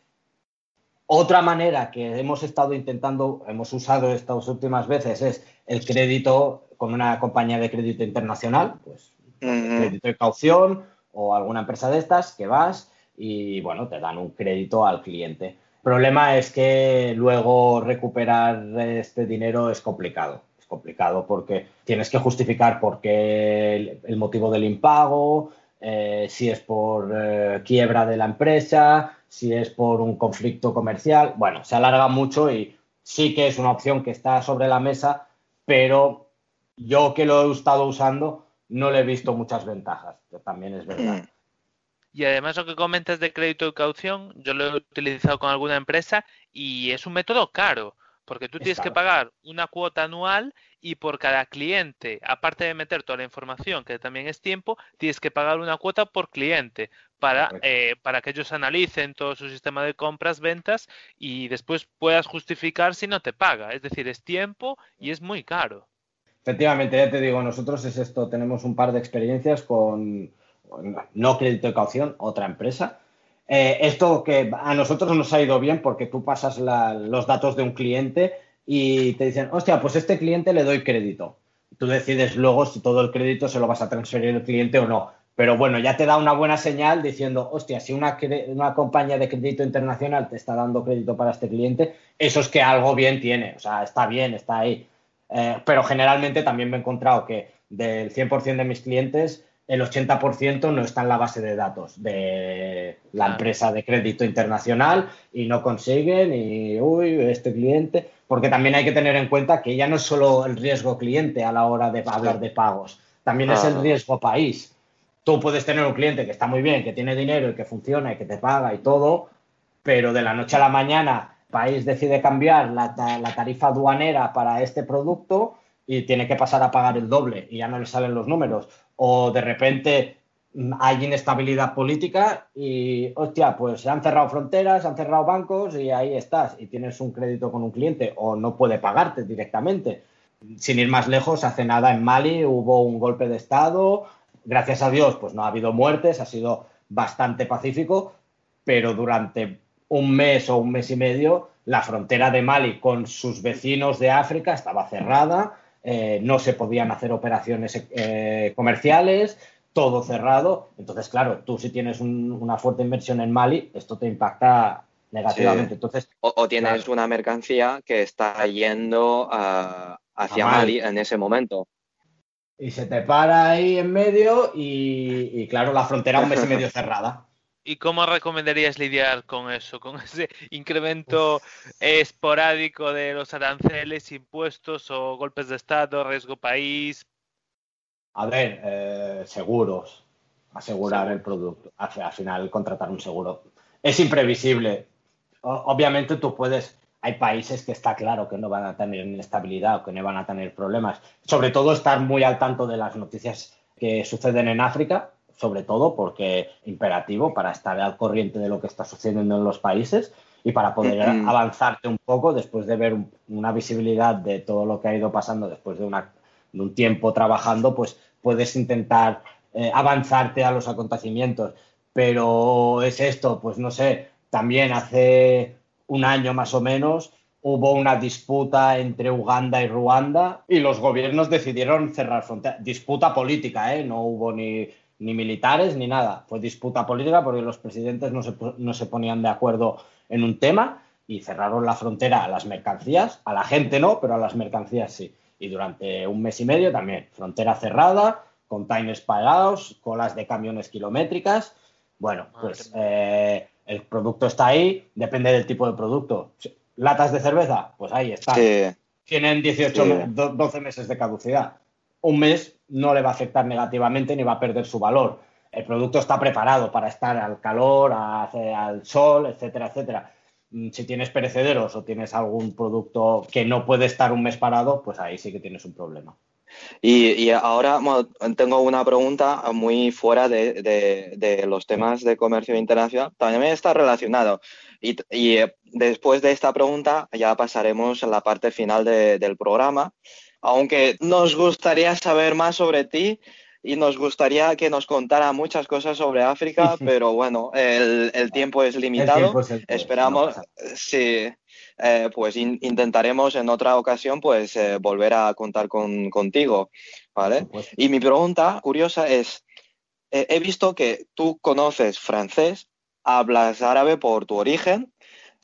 otra 1.07 1.41
manera 1.41 1.93
que 1.93 2.19
hemos 2.19 2.43
estado 2.43 2.75
intentando, 2.75 3.45
hemos 3.47 3.73
usado 3.73 4.13
estas 4.13 4.49
últimas 4.49 4.89
veces 4.89 5.23
es 5.23 5.47
el 5.67 5.87
crédito 5.87 6.67
con 6.77 6.93
una 6.93 7.21
compañía 7.21 7.59
de 7.59 7.71
crédito 7.71 8.03
internacional, 8.03 8.75
pues 8.85 9.13
crédito 9.39 10.09
de 10.09 10.17
caución 10.17 10.85
o 11.17 11.35
alguna 11.35 11.61
empresa 11.61 11.91
de 11.91 11.99
estas 11.99 12.35
que 12.35 12.47
vas 12.47 12.93
y 13.17 13.61
bueno, 13.63 13.89
te 13.89 13.99
dan 13.99 14.19
un 14.19 14.31
crédito 14.31 14.87
al 14.87 15.03
cliente. 15.03 15.47
El 15.47 15.83
problema 15.83 16.37
es 16.37 16.51
que 16.51 17.15
luego 17.17 17.81
recuperar 17.81 18.63
este 18.81 19.25
dinero 19.27 19.71
es 19.71 19.81
complicado. 19.81 20.43
Es 20.59 20.67
complicado 20.67 21.27
porque 21.27 21.67
tienes 21.85 22.11
que 22.11 22.19
justificar 22.19 22.81
por 22.81 23.01
qué 23.01 24.01
el, 24.05 24.17
motivo 24.17 24.51
del 24.51 24.65
impago, 24.65 25.53
eh, 25.81 26.27
si 26.29 26.51
es 26.51 26.61
por 26.61 27.13
eh, 27.15 27.63
quiebra 27.65 28.05
de 28.05 28.17
la 28.17 28.25
empresa, 28.27 29.17
si 29.29 29.53
es 29.53 29.71
por 29.71 30.01
un 30.01 30.17
conflicto 30.17 30.75
comercial. 30.75 31.35
Bueno, 31.37 31.65
se 31.65 31.77
alarga 31.77 32.09
mucho 32.09 32.51
y 32.51 32.77
sí 33.03 33.35
que 33.35 33.47
es 33.47 33.59
una 33.59 33.71
opción 33.71 34.03
que 34.03 34.11
está 34.11 34.43
sobre 34.43 34.69
la 34.69 34.81
mesa, 34.81 35.29
pero 35.65 36.27
yo 36.77 37.15
que 37.15 37.25
lo 37.25 37.49
he 37.49 37.53
estado 37.53 37.87
usando 37.87 38.46
no 38.69 38.91
le 38.91 39.01
he 39.01 39.05
visto 39.05 39.35
muchas 39.35 39.65
ventajas, 39.65 40.17
también 40.45 40.75
es 40.75 40.87
verdad. 40.87 41.29
Y 42.13 42.25
además 42.25 42.57
lo 42.57 42.65
que 42.65 42.77
comentas 42.77 43.21
de 43.21 43.33
crédito 43.33 43.67
y 43.67 43.75
caución, 43.75 44.33
yo 44.37 44.55
lo 44.55 44.67
he 44.67 44.77
utilizado 44.77 45.39
con 45.39 45.51
alguna 45.51 45.77
empresa 45.77 46.25
y 46.51 46.91
es 46.93 47.07
un 47.07 47.13
método 47.13 47.53
caro, 47.53 47.95
porque 48.25 48.49
tú 48.49 48.59
tienes 48.59 48.81
que 48.81 48.91
pagar 48.91 49.33
una 49.43 49.67
cuota 49.67 50.05
anual 50.05 50.55
y 50.81 50.95
por 50.97 51.19
cada 51.19 51.47
cliente, 51.47 52.19
aparte 52.23 52.65
de 52.65 52.75
meter 52.75 53.03
toda 53.03 53.19
la 53.19 53.25
información, 53.25 53.85
que 53.85 53.99
también 53.99 54.29
es 54.29 54.41
tiempo, 54.41 54.79
tienes 54.99 55.21
que 55.21 55.31
pagar 55.31 55.59
una 55.59 55.77
cuota 55.77 56.07
por 56.07 56.31
cliente 56.31 56.91
para, 57.19 57.51
eh, 57.63 57.97
para 58.03 58.23
que 58.23 58.31
ellos 58.31 58.53
analicen 58.53 59.15
todo 59.15 59.37
su 59.37 59.49
sistema 59.49 59.85
de 59.85 59.95
compras, 59.95 60.41
ventas 60.41 60.89
y 61.19 61.49
después 61.49 61.87
puedas 61.99 62.27
justificar 62.27 62.95
si 62.95 63.07
no 63.07 63.21
te 63.21 63.33
paga. 63.33 63.71
Es 63.71 63.83
decir, 63.83 64.09
es 64.09 64.23
tiempo 64.23 64.79
y 64.99 65.11
es 65.11 65.21
muy 65.21 65.45
caro. 65.45 65.87
Efectivamente, 66.47 66.97
ya 66.97 67.11
te 67.11 67.21
digo, 67.21 67.43
nosotros 67.43 67.85
es 67.87 67.99
esto, 67.99 68.29
tenemos 68.29 68.63
un 68.63 68.77
par 68.77 68.93
de 68.93 69.01
experiencias 69.01 69.63
con, 69.63 70.31
no 71.15 71.39
crédito 71.39 71.67
de 71.67 71.75
caución, 71.75 72.15
otra 72.19 72.47
empresa. 72.47 73.01
Eh, 73.49 73.79
esto 73.81 74.23
que 74.23 74.53
a 74.57 74.73
nosotros 74.77 75.17
nos 75.17 75.33
ha 75.33 75.43
ido 75.43 75.59
bien 75.59 75.83
porque 75.83 76.07
tú 76.07 76.23
pasas 76.23 76.59
los 76.59 77.27
datos 77.27 77.57
de 77.57 77.65
un 77.65 77.73
cliente 77.73 78.35
y 78.65 79.15
te 79.15 79.27
dicen, 79.27 79.49
hostia, 79.51 79.81
pues 79.81 79.97
este 79.97 80.19
cliente 80.19 80.53
le 80.53 80.63
doy 80.63 80.85
crédito. 80.85 81.37
Tú 81.79 81.89
decides 81.89 82.37
luego 82.37 82.65
si 82.65 82.79
todo 82.79 83.01
el 83.01 83.11
crédito 83.11 83.49
se 83.49 83.59
lo 83.59 83.67
vas 83.67 83.83
a 83.83 83.89
transferir 83.89 84.33
al 84.33 84.45
cliente 84.45 84.79
o 84.79 84.87
no. 84.87 85.11
Pero 85.35 85.57
bueno, 85.57 85.81
ya 85.81 85.97
te 85.97 86.07
da 86.07 86.17
una 86.17 86.33
buena 86.33 86.59
señal 86.59 87.03
diciendo, 87.03 87.51
hostia, 87.53 87.81
si 87.81 87.93
una, 87.93 88.19
una 88.47 88.73
compañía 88.73 89.19
de 89.19 89.29
crédito 89.29 89.65
internacional 89.65 90.29
te 90.29 90.37
está 90.37 90.55
dando 90.55 90.85
crédito 90.85 91.17
para 91.17 91.33
este 91.33 91.49
cliente, 91.49 91.97
eso 92.21 92.39
es 92.39 92.49
que 92.49 92.63
algo 92.63 92.95
bien 92.95 93.21
tiene. 93.21 93.55
O 93.57 93.59
sea, 93.59 93.83
está 93.83 94.07
bien, 94.07 94.33
está 94.33 94.61
ahí. 94.61 94.87
Eh, 95.29 95.59
pero 95.65 95.83
generalmente 95.83 96.43
también 96.43 96.71
me 96.71 96.77
he 96.77 96.81
encontrado 96.81 97.27
que 97.27 97.51
del 97.69 98.13
100% 98.13 98.57
de 98.57 98.65
mis 98.65 98.81
clientes, 98.81 99.45
el 99.67 99.83
80% 99.83 100.73
no 100.73 100.83
está 100.83 101.03
en 101.03 101.09
la 101.09 101.17
base 101.17 101.41
de 101.41 101.57
datos 101.57 102.01
de 102.01 102.99
la 103.13 103.27
empresa 103.27 103.73
de 103.73 103.85
crédito 103.85 104.25
internacional 104.25 105.11
y 105.33 105.47
no 105.47 105.63
consiguen 105.63 106.33
y, 106.33 106.81
uy, 106.81 107.21
este 107.23 107.53
cliente, 107.53 108.09
porque 108.29 108.49
también 108.49 108.77
hay 108.77 108.85
que 108.85 108.93
tener 108.93 109.17
en 109.17 109.29
cuenta 109.29 109.63
que 109.63 109.75
ya 109.75 109.89
no 109.89 109.97
es 109.97 110.03
solo 110.03 110.47
el 110.47 110.57
riesgo 110.57 110.97
cliente 110.99 111.43
a 111.43 111.51
la 111.51 111.67
hora 111.67 111.91
de 111.91 112.05
hablar 112.07 112.39
de 112.39 112.51
pagos, 112.51 113.01
también 113.25 113.51
es 113.51 113.65
el 113.65 113.81
riesgo 113.81 114.21
país. 114.21 114.73
Tú 115.25 115.41
puedes 115.41 115.67
tener 115.67 115.85
un 115.85 115.95
cliente 115.95 116.25
que 116.25 116.31
está 116.31 116.47
muy 116.47 116.63
bien, 116.63 116.85
que 116.85 116.93
tiene 116.93 117.17
dinero 117.17 117.51
y 117.51 117.55
que 117.57 117.65
funciona 117.65 118.13
y 118.13 118.17
que 118.17 118.25
te 118.25 118.39
paga 118.39 118.73
y 118.73 118.79
todo, 118.79 119.31
pero 119.83 120.13
de 120.13 120.23
la 120.23 120.33
noche 120.33 120.55
a 120.55 120.61
la 120.61 120.69
mañana 120.69 121.36
país 121.57 121.87
decide 121.87 122.21
cambiar 122.21 122.71
la, 122.71 122.95
tarifa 123.35 123.69
aduanera 123.69 124.31
para 124.35 124.61
este 124.61 124.83
producto 124.83 125.55
y 125.87 126.03
tiene 126.03 126.29
que 126.29 126.37
pasar 126.37 126.63
a 126.63 126.71
pagar 126.71 126.99
el 126.99 127.09
doble 127.09 127.49
y 127.51 127.57
ya 127.59 127.67
no 127.67 127.79
le 127.79 127.87
salen 127.87 128.15
los 128.15 128.29
números. 128.29 128.69
O 128.97 129.31
de 129.31 129.41
repente 129.41 130.19
mm, 130.53 130.75
hay 130.79 131.03
inestabilidad 131.03 131.73
política 131.73 132.49
y, 132.55 133.11
hostia, 133.17 133.57
pues 133.57 133.81
se 133.81 133.89
han 133.89 134.03
cerrado 134.03 134.29
fronteras, 134.29 134.83
se 134.83 134.89
han 134.89 134.99
cerrado 134.99 135.25
bancos 135.25 135.75
y 135.77 135.91
ahí 135.91 136.15
estás. 136.15 136.57
Y 136.59 136.67
tienes 136.67 137.01
un 137.01 137.13
crédito 137.13 137.51
con 137.51 137.63
un 137.63 137.71
cliente 137.71 138.13
o 138.17 138.37
no 138.37 138.55
puede 138.55 138.79
pagarte 138.79 139.25
directamente. 139.25 140.03
Sin 140.59 140.79
ir 140.79 140.89
más 140.89 141.09
lejos, 141.09 141.43
hace 141.43 141.65
nada 141.65 141.95
en 141.95 142.05
Mali 142.05 142.45
hubo 142.45 142.83
un 142.83 142.99
golpe 142.99 143.29
de 143.29 143.37
Estado, 143.37 144.05
gracias 144.45 144.83
a 144.83 144.91
Dios, 144.91 145.17
pues 145.17 145.33
no 145.33 145.43
ha 145.43 145.49
habido 145.49 145.73
muertes, 145.73 146.21
ha 146.21 146.27
sido 146.27 146.67
bastante 146.91 147.47
pacífico, 147.47 148.13
pero 148.63 148.93
durante 148.93 149.66
un 149.89 150.11
mes 150.11 150.49
o 150.51 150.57
un 150.57 150.71
mes 150.73 150.91
y 150.91 150.97
medio 150.97 151.51
la 151.67 151.83
frontera 151.83 152.31
de 152.31 152.43
Mali 152.43 152.79
con 152.81 153.07
sus 153.07 153.43
vecinos 153.43 153.99
de 153.99 154.11
África 154.11 154.55
estaba 154.55 154.89
cerrada, 154.89 155.59
eh, 155.83 156.21
no 156.23 156.39
se 156.39 156.55
podían 156.55 156.91
hacer 156.91 157.13
operaciones 157.13 157.87
eh, 157.91 158.53
comerciales, 158.57 159.37
todo 159.73 160.03
cerrado. 160.03 160.71
Entonces, 160.79 161.09
claro, 161.09 161.43
tú 161.45 161.59
si 161.59 161.71
tienes 161.71 162.01
una 162.01 162.57
fuerte 162.57 162.83
inversión 162.83 163.21
en 163.21 163.33
Mali, 163.33 163.71
esto 163.75 163.99
te 163.99 164.07
impacta 164.07 164.85
negativamente. 165.11 165.75
Entonces, 165.75 166.09
o, 166.21 166.49
tienes 166.49 166.89
una 166.89 167.07
mercancía 167.09 167.81
que 167.85 168.03
está 168.03 168.47
yendo 168.47 169.29
ah, 169.31 169.99
hacia 170.15 170.47
Mali. 170.47 170.79
en 170.79 170.99
ese 170.99 171.17
momento. 171.17 171.67
Y 172.59 172.71
se 172.71 172.87
te 172.87 173.03
para 173.03 173.51
ahí 173.51 173.77
en 173.77 173.93
medio 173.93 174.53
y, 174.55 175.31
y 175.35 175.49
claro, 175.49 175.73
la 175.73 175.85
frontera 175.85 176.21
un 176.21 176.29
mes 176.29 176.43
y 176.45 176.47
medio 176.47 176.71
cerrada. 176.71 177.27
¿Y 177.69 177.79
cómo 177.79 178.07
recomendarías 178.07 178.79
lidiar 178.79 179.25
con 179.25 179.51
eso, 179.51 179.81
con 179.81 179.97
ese 180.01 180.29
incremento 180.51 181.43
esporádico 181.81 182.93
de 182.93 183.13
los 183.13 183.35
aranceles, 183.35 184.13
impuestos 184.13 184.89
o 184.93 185.17
golpes 185.17 185.49
de 185.49 185.57
Estado, 185.57 186.05
riesgo 186.05 186.37
país? 186.37 187.05
A 188.15 188.27
ver, 188.27 188.61
eh, 188.63 189.25
seguros, 189.27 190.05
asegurar 190.55 191.11
el 191.11 191.21
producto, 191.21 191.73
al, 191.77 192.13
final 192.13 192.49
contratar 192.51 192.89
un 192.89 193.01
seguro. 193.01 193.43
Es 193.83 193.99
imprevisible. 193.99 194.87
obviamente 195.43 196.17
tú 196.17 196.37
puedes, 196.37 196.79
hay 197.01 197.15
países 197.15 197.65
que 197.65 197.73
está 197.73 197.97
claro 197.97 198.29
que 198.29 198.39
no 198.39 198.49
van 198.49 198.65
a 198.65 198.77
tener 198.77 199.05
inestabilidad 199.05 199.77
o 199.77 199.85
que 199.85 199.91
no 199.91 200.05
van 200.05 200.19
a 200.19 200.27
tener 200.27 200.55
problemas. 200.55 201.03
Sobre 201.25 201.51
todo 201.51 201.73
estar 201.73 201.99
muy 201.99 202.23
al 202.23 202.39
tanto 202.39 202.69
de 202.69 202.77
las 202.77 202.95
noticias 202.95 203.59
que 203.77 204.05
suceden 204.05 204.47
en 204.47 204.61
África, 204.61 205.11
sobre 205.37 205.63
todo 205.63 205.95
porque 205.95 206.49
imperativo 206.65 207.35
para 207.35 207.53
estar 207.53 207.79
al 207.81 207.97
corriente 207.97 208.39
de 208.39 208.49
lo 208.49 208.61
que 208.61 208.67
está 208.67 208.85
sucediendo 208.85 209.37
en 209.37 209.45
los 209.45 209.59
países 209.59 210.13
y 210.43 210.53
para 210.53 210.75
poder 210.75 211.03
avanzarte 211.03 211.89
un 211.89 211.99
poco 212.05 212.33
después 212.33 212.67
de 212.67 212.77
ver 212.77 212.97
una 213.29 213.53
visibilidad 213.53 214.15
de 214.15 214.39
todo 214.39 214.65
lo 214.65 214.81
que 214.81 214.89
ha 214.89 214.95
ido 214.97 215.11
pasando 215.11 215.49
después 215.49 215.79
de, 215.79 215.85
una, 215.85 216.13
de 216.53 216.61
un 216.63 216.75
tiempo 216.75 217.13
trabajando, 217.13 217.75
pues 217.75 217.99
puedes 218.23 218.55
intentar 218.57 219.23
eh, 219.53 219.71
avanzarte 219.75 220.45
a 220.45 220.53
los 220.53 220.69
acontecimientos. 220.69 221.55
Pero 221.93 222.83
es 222.83 223.01
esto, 223.01 223.41
pues 223.41 223.59
no 223.59 223.71
sé, 223.71 224.09
también 224.31 224.73
hace 224.73 225.57
un 225.87 226.05
año 226.05 226.35
más 226.35 226.55
o 226.55 226.61
menos 226.61 227.13
hubo 227.43 227.73
una 227.73 227.97
disputa 227.97 228.79
entre 228.79 229.11
Uganda 229.11 229.63
y 229.63 229.69
Ruanda 229.69 230.45
y 230.49 230.61
los 230.61 230.81
gobiernos 230.81 231.31
decidieron 231.31 231.95
cerrar 231.95 232.25
fronteras. 232.25 232.63
Disputa 232.63 233.15
política, 233.15 233.75
¿eh? 233.75 233.85
No 233.85 234.03
hubo 234.03 234.33
ni 234.33 234.69
ni 234.99 235.15
militares 235.15 235.77
ni 235.77 235.87
nada. 235.87 236.25
Fue 236.29 236.41
disputa 236.41 236.87
política 236.87 237.23
porque 237.23 237.43
los 237.43 237.59
presidentes 237.59 238.13
no 238.13 238.23
se, 238.23 238.35
no 238.59 238.75
se 238.75 238.87
ponían 238.87 239.23
de 239.23 239.29
acuerdo 239.29 239.79
en 240.09 240.23
un 240.23 240.39
tema 240.39 240.83
y 241.07 241.21
cerraron 241.21 241.65
la 241.65 241.75
frontera 241.75 242.25
a 242.25 242.29
las 242.29 242.47
mercancías, 242.47 243.21
a 243.25 243.33
la 243.33 243.45
gente 243.45 243.79
no, 243.79 244.01
pero 244.01 244.15
a 244.15 244.19
las 244.19 244.35
mercancías 244.35 244.93
sí. 244.93 245.15
Y 245.39 245.49
durante 245.49 246.07
un 246.07 246.23
mes 246.23 246.41
y 246.41 246.45
medio 246.45 246.73
también, 246.73 247.09
frontera 247.13 247.55
cerrada, 247.55 248.25
containers 248.49 249.01
pagados, 249.03 249.79
colas 249.83 250.17
de 250.17 250.27
camiones 250.27 250.69
kilométricas. 250.69 251.55
Bueno, 251.99 252.27
pues 252.41 252.73
eh, 252.75 253.47
el 253.67 253.83
producto 253.83 254.27
está 254.27 254.47
ahí, 254.47 254.89
depende 254.95 255.33
del 255.33 255.47
tipo 255.47 255.67
de 255.67 255.77
producto. 255.77 256.33
¿Latas 256.77 257.13
de 257.13 257.21
cerveza? 257.21 257.73
Pues 257.77 257.93
ahí 257.93 258.13
están. 258.13 258.37
Tienen 259.05 259.41
18, 259.41 260.09
12 260.09 260.61
meses 260.61 260.89
de 260.89 260.99
caducidad 260.99 261.57
un 262.01 262.19
mes 262.19 262.59
no 262.69 262.95
le 262.95 263.03
va 263.03 263.11
a 263.11 263.13
afectar 263.13 263.45
negativamente 263.47 264.17
ni 264.17 264.23
va 264.23 264.33
a 264.33 264.41
perder 264.41 264.67
su 264.67 264.79
valor. 264.79 265.21
El 265.53 265.65
producto 265.65 265.99
está 265.99 266.19
preparado 266.21 266.71
para 266.71 266.89
estar 266.89 267.17
al 267.17 267.41
calor, 267.41 267.93
al 267.93 268.85
sol, 268.85 269.27
etcétera, 269.27 269.69
etcétera. 269.69 270.13
Mm, 270.51 270.71
si 270.71 270.85
tienes 270.85 271.11
perecederos 271.11 271.75
o 271.77 271.85
tienes 271.85 272.15
algún 272.15 272.55
producto 272.55 273.27
que 273.31 273.45
no 273.45 273.67
puede 273.67 273.87
estar 273.87 274.13
un 274.13 274.23
mes 274.23 274.37
parado, 274.37 274.83
pues 274.83 274.99
ahí 274.99 275.19
sí 275.19 275.33
que 275.33 275.41
tienes 275.41 275.65
un 275.65 275.75
problema. 275.75 276.17
Y, 276.81 277.31
ahora 277.31 277.81
tengo 278.37 278.61
una 278.61 278.85
pregunta 278.85 279.43
muy 279.53 279.91
fuera 279.91 280.29
de, 280.29 281.45
los 281.47 281.67
temas 281.67 282.03
de 282.05 282.17
comercio 282.17 282.57
internacional. 282.57 283.13
También 283.19 283.53
está 283.53 283.75
relacionado. 283.75 284.41
Y, 284.81 284.97
eh, 285.11 285.55
después 285.65 286.23
de 286.23 286.33
esta 286.33 286.53
pregunta 286.53 287.09
ya 287.13 287.35
pasaremos 287.37 288.03
a 288.05 288.07
la 288.07 288.21
parte 288.21 288.51
final 288.51 288.85
del 288.85 289.37
programa. 289.37 289.93
Aunque 290.47 290.97
nos 291.01 291.35
gustaría 291.35 291.97
saber 291.97 292.37
más 292.37 292.55
sobre 292.55 292.85
ti 292.85 293.19
y 293.65 293.75
nos 293.75 293.99
gustaría 293.99 294.55
que 294.55 294.71
nos 294.71 294.87
contara 294.87 295.33
muchas 295.33 295.67
cosas 295.67 295.99
sobre 295.99 296.23
África, 296.23 296.77
pero 296.85 297.15
bueno, 297.15 297.51
el, 297.53 298.31
tiempo 298.31 298.63
es 298.63 298.77
limitado. 298.77 299.35
Esperamos, 299.67 300.37
sí, 300.77 301.27
eh, 301.79 302.11
pues 302.15 302.37
intentaremos 302.37 303.35
en 303.35 303.49
otra 303.49 303.77
ocasión 303.77 304.21
pues 304.21 304.55
eh, 304.55 304.79
volver 304.81 305.15
a 305.15 305.35
contar 305.35 305.67
con, 305.67 306.11
contigo, 306.11 306.71
¿vale? 307.13 307.49
Y 307.77 307.89
mi 307.89 307.99
pregunta 307.99 308.61
curiosa 308.63 309.09
es, 309.09 309.45
eh, 310.13 310.27
he 310.29 310.39
visto 310.39 310.77
que 310.77 311.07
tú 311.15 311.39
conoces 311.41 311.99
francés, 311.99 312.69
hablas 313.03 313.63
árabe 313.63 313.97
por 313.97 314.27
tu 314.27 314.37
origen 314.37 314.93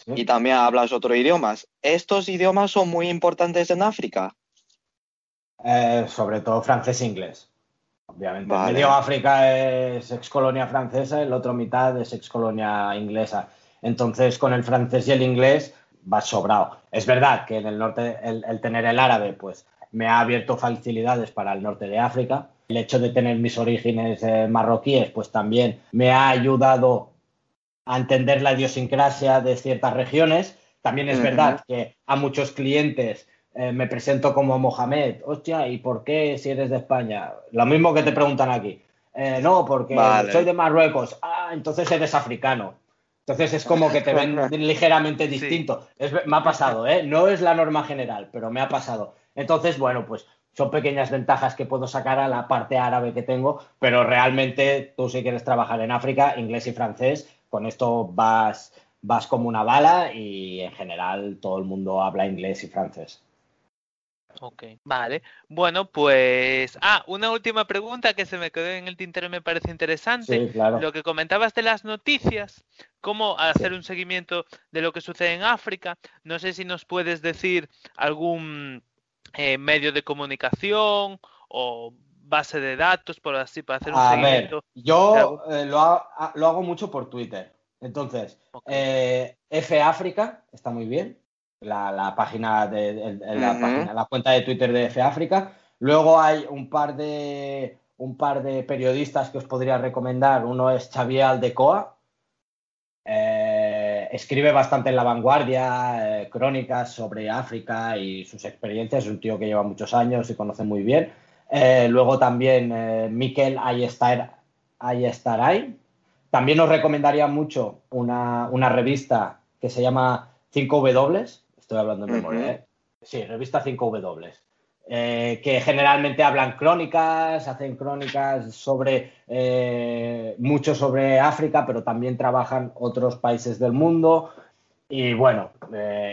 y 0.07 0.27
también 0.27 0.59
hablas 0.59 0.93
otros 0.93 1.17
idiomas. 1.17 1.67
¿Estos 1.83 2.29
idiomas 2.29 2.71
son 2.71 2.89
muy 2.89 3.09
importantes 3.09 3.69
en 3.71 3.83
África? 3.83 4.37
Sobre 6.09 6.41
todo 6.41 6.63
francés 6.63 7.01
e 7.01 7.07
inglés. 7.07 7.49
Obviamente. 8.07 8.55
Medio 8.55 8.91
África 8.91 9.51
es 9.51 10.11
ex 10.11 10.29
colonia 10.29 10.67
francesa, 10.67 11.23
el 11.23 11.33
otro 11.33 11.55
mitad 11.55 11.99
es 12.01 12.13
ex 12.13 12.29
colonia 12.29 12.95
inglesa. 12.97 13.49
Entonces, 13.81 14.39
con 14.39 14.53
el 14.53 14.65
francés 14.65 15.09
y 15.09 15.13
el 15.13 15.23
inglés 15.23 15.75
va 16.11 16.21
sobrado. 16.21 16.79
Es 16.91 17.07
verdad 17.07 17.47
que 17.47 17.59
en 17.59 17.67
el 17.67 17.79
norte, 17.79 18.19
el, 18.23 18.61
tener 18.61 18.85
el 18.85 18.99
árabe, 18.99 19.33
pues 19.33 19.67
me 19.93 20.07
ha 20.07 20.21
abierto 20.21 20.57
facilidades 20.57 21.31
para 21.31 21.53
el 21.53 21.63
norte 21.63 21.87
de 21.87 21.99
África. 21.99 22.49
El 22.69 22.77
hecho 22.77 22.99
de 22.99 23.11
tener 23.11 23.39
mis 23.39 23.59
orígenes 23.59 24.23
eh, 24.23 24.47
marroquíes, 24.49 25.11
pues 25.11 25.31
también 25.31 25.81
me 25.93 26.11
ha 26.11 26.31
ayudado 26.31 27.11
a 27.85 27.99
entender 27.99 28.43
la 28.43 28.53
idiosincrasia 28.53 29.41
de 29.41 29.57
ciertas 29.57 29.95
regiones. 29.95 30.57
También 30.81 31.09
es 31.09 31.23
verdad 31.23 31.63
que 31.67 31.97
a 32.07 32.17
muchos 32.17 32.53
clientes 32.53 33.29
eh, 33.55 33.73
me 33.73 33.87
presento 33.87 34.35
como 34.35 34.59
Mohamed, 34.59 35.17
hostia, 35.25 35.69
¿y 35.69 35.79
por 35.79 36.05
qué 36.05 36.39
si 36.39 36.51
eres 36.51 36.71
de 36.71 36.79
España? 36.79 37.33
Lo 37.51 37.67
mismo 37.67 37.93
que 37.93 38.03
te 38.03 38.13
preguntan 38.13 38.51
aquí. 38.51 38.83
Eh, 39.15 39.41
no, 39.43 39.65
porque 39.65 39.95
soy 40.31 40.45
de 40.45 40.53
Marruecos. 40.53 41.19
Ah, 41.21 41.51
entonces 41.53 41.91
eres 41.91 42.15
africano. 42.15 42.75
Entonces 43.27 43.53
es 43.53 43.65
como 43.65 43.91
que 43.91 44.01
te 44.01 44.15
ven 44.15 44.37
ligeramente 44.51 45.29
distinto. 45.29 45.87
me 46.27 46.37
ha 46.37 46.43
pasado, 46.43 46.87
¿eh? 46.87 47.03
No 47.03 47.29
es 47.29 47.41
la 47.41 47.55
norma 47.55 47.85
general, 47.85 48.31
pero 48.33 48.51
me 48.51 48.61
ha 48.61 48.69
pasado. 48.69 49.15
Entonces, 49.35 49.79
bueno, 49.79 50.07
pues 50.07 50.27
son 50.55 50.71
pequeñas 50.71 51.11
ventajas 51.11 51.55
que 51.55 51.67
puedo 51.67 51.87
sacar 51.87 52.19
a 52.19 52.29
la 52.29 52.49
parte 52.49 52.79
árabe 52.79 53.13
que 53.13 53.23
tengo, 53.23 53.63
pero 53.79 54.05
realmente 54.05 54.93
tú 54.97 55.09
si 55.09 55.23
quieres 55.23 55.45
trabajar 55.45 55.81
en 55.81 55.91
África, 55.91 56.35
inglés 56.37 56.67
y 56.67 56.73
francés, 56.73 57.29
con 57.49 57.67
esto 57.67 58.09
vas, 58.13 58.73
vas 59.03 59.27
como 59.27 59.49
una 59.49 59.63
bala 59.63 60.13
y 60.13 60.61
en 60.61 60.73
general 60.73 61.39
todo 61.41 61.59
el 61.59 61.65
mundo 61.65 62.03
habla 62.03 62.27
inglés 62.27 62.65
y 62.65 62.69
francés. 62.69 63.23
Ok, 64.45 64.65
vale. 64.83 65.23
Bueno, 65.49 65.85
pues. 65.85 66.77
Ah, 66.83 67.05
una 67.07 67.31
última 67.31 67.65
pregunta 67.65 68.15
que 68.15 68.27
se 68.27 68.39
me 68.39 68.51
quedó 68.51 68.67
en 68.67 68.89
el 68.89 68.97
tintero 68.97 69.29
y 69.29 69.31
me 69.31 69.41
parece 69.41 69.71
interesante. 69.71 70.47
Sí, 70.47 70.53
claro. 70.53 70.81
Lo 70.81 70.93
que 70.93 71.05
comentabas 71.05 71.55
de 71.55 71.63
las 71.63 71.85
noticias, 71.85 72.65
cómo 73.01 73.39
hacer 73.39 73.73
un 73.73 73.85
seguimiento 73.85 74.45
de 74.73 74.83
lo 74.83 74.93
que 74.93 75.01
sucede 75.01 75.35
en 75.35 75.45
África. 75.45 75.97
No 76.25 76.41
sé 76.41 76.55
si 76.55 76.65
nos 76.65 76.85
puedes 76.85 77.23
decir 77.23 77.69
algún 77.97 78.83
eh, 79.35 79.59
medio 79.59 79.93
de 79.93 80.03
comunicación 80.03 81.21
o 81.49 81.95
base 82.25 82.59
de 82.59 82.75
datos, 82.75 83.21
por 83.21 83.37
así, 83.37 83.63
para 83.63 83.77
hacer 83.77 83.95
un 83.95 84.11
seguimiento. 84.11 84.65
yo 84.75 85.45
eh, 85.51 85.67
lo, 85.67 85.79
hago 85.79 86.63
mucho 86.63 86.91
por 86.91 87.09
Twitter. 87.09 87.55
Entonces, 87.81 88.41
eh, 88.67 89.37
F 89.49 89.81
África 89.81 90.43
está 90.51 90.71
muy 90.71 90.87
bien 90.87 91.22
la, 91.63 92.15
página 92.17 92.67
de, 92.67 93.19
la, 93.23 94.07
cuenta 94.09 94.31
de 94.33 94.43
Twitter 94.43 94.73
de 94.73 94.87
F 94.87 95.01
África. 95.01 95.53
Luego 95.79 96.21
hay 96.21 96.47
un 96.49 96.69
par 96.69 96.97
de 96.97 97.79
un 98.03 98.17
par 98.17 98.43
de 98.43 98.65
periodistas 98.65 99.31
que 99.31 99.39
os 99.39 99.45
podría 99.45 99.79
recomendar. 99.79 100.45
Uno 100.45 100.71
es 100.71 100.91
Xavier 100.93 101.25
Aldecoa. 101.25 101.95
Eh, 103.05 104.09
escribe 104.13 104.51
bastante 104.53 104.91
en 104.91 104.97
La 104.97 105.05
Vanguardia, 105.05 106.23
eh, 106.23 106.29
crónicas 106.29 106.93
sobre 106.93 107.31
África 107.31 107.97
y 107.97 108.25
sus 108.25 108.45
experiencias. 108.45 109.05
Es 109.05 109.11
un 109.11 109.21
tío 109.21 109.39
que 109.39 109.47
lleva 109.47 109.63
muchos 109.63 109.95
años 109.95 110.29
y 110.31 110.35
conoce 110.35 110.65
muy 110.65 110.83
bien. 110.83 111.13
Eh, 111.51 111.87
luego 111.89 112.19
también 112.19 113.17
Miquel 113.17 113.57
Ayestaray. 114.79 115.77
También 116.31 116.61
os 116.61 116.69
recomendaría 116.69 117.27
mucho 117.29 117.83
una, 117.91 118.49
una 118.51 118.69
revista 118.69 119.39
que 119.61 119.71
se 119.71 119.83
llama 119.83 120.31
5W, 120.53 121.42
estoy 121.63 121.79
hablando 121.79 122.07
en 122.07 122.13
memoria, 122.13 122.51
¿eh? 122.53 122.65
Sí, 123.03 123.25
revista 123.25 123.65
5W. 123.65 124.33
Eh, 124.89 125.41
que 125.45 125.61
generalmente 125.61 126.25
hablan 126.25 126.57
crónicas, 126.57 127.47
hacen 127.47 127.77
crónicas 127.77 128.53
sobre 128.53 129.13
eh, 129.29 130.35
mucho 130.39 130.75
sobre 130.75 131.21
África, 131.21 131.65
pero 131.65 131.85
también 131.85 132.17
trabajan 132.17 132.73
otros 132.75 133.17
países 133.17 133.59
del 133.59 133.73
mundo. 133.73 134.31
Y 134.89 135.15
bueno, 135.15 135.51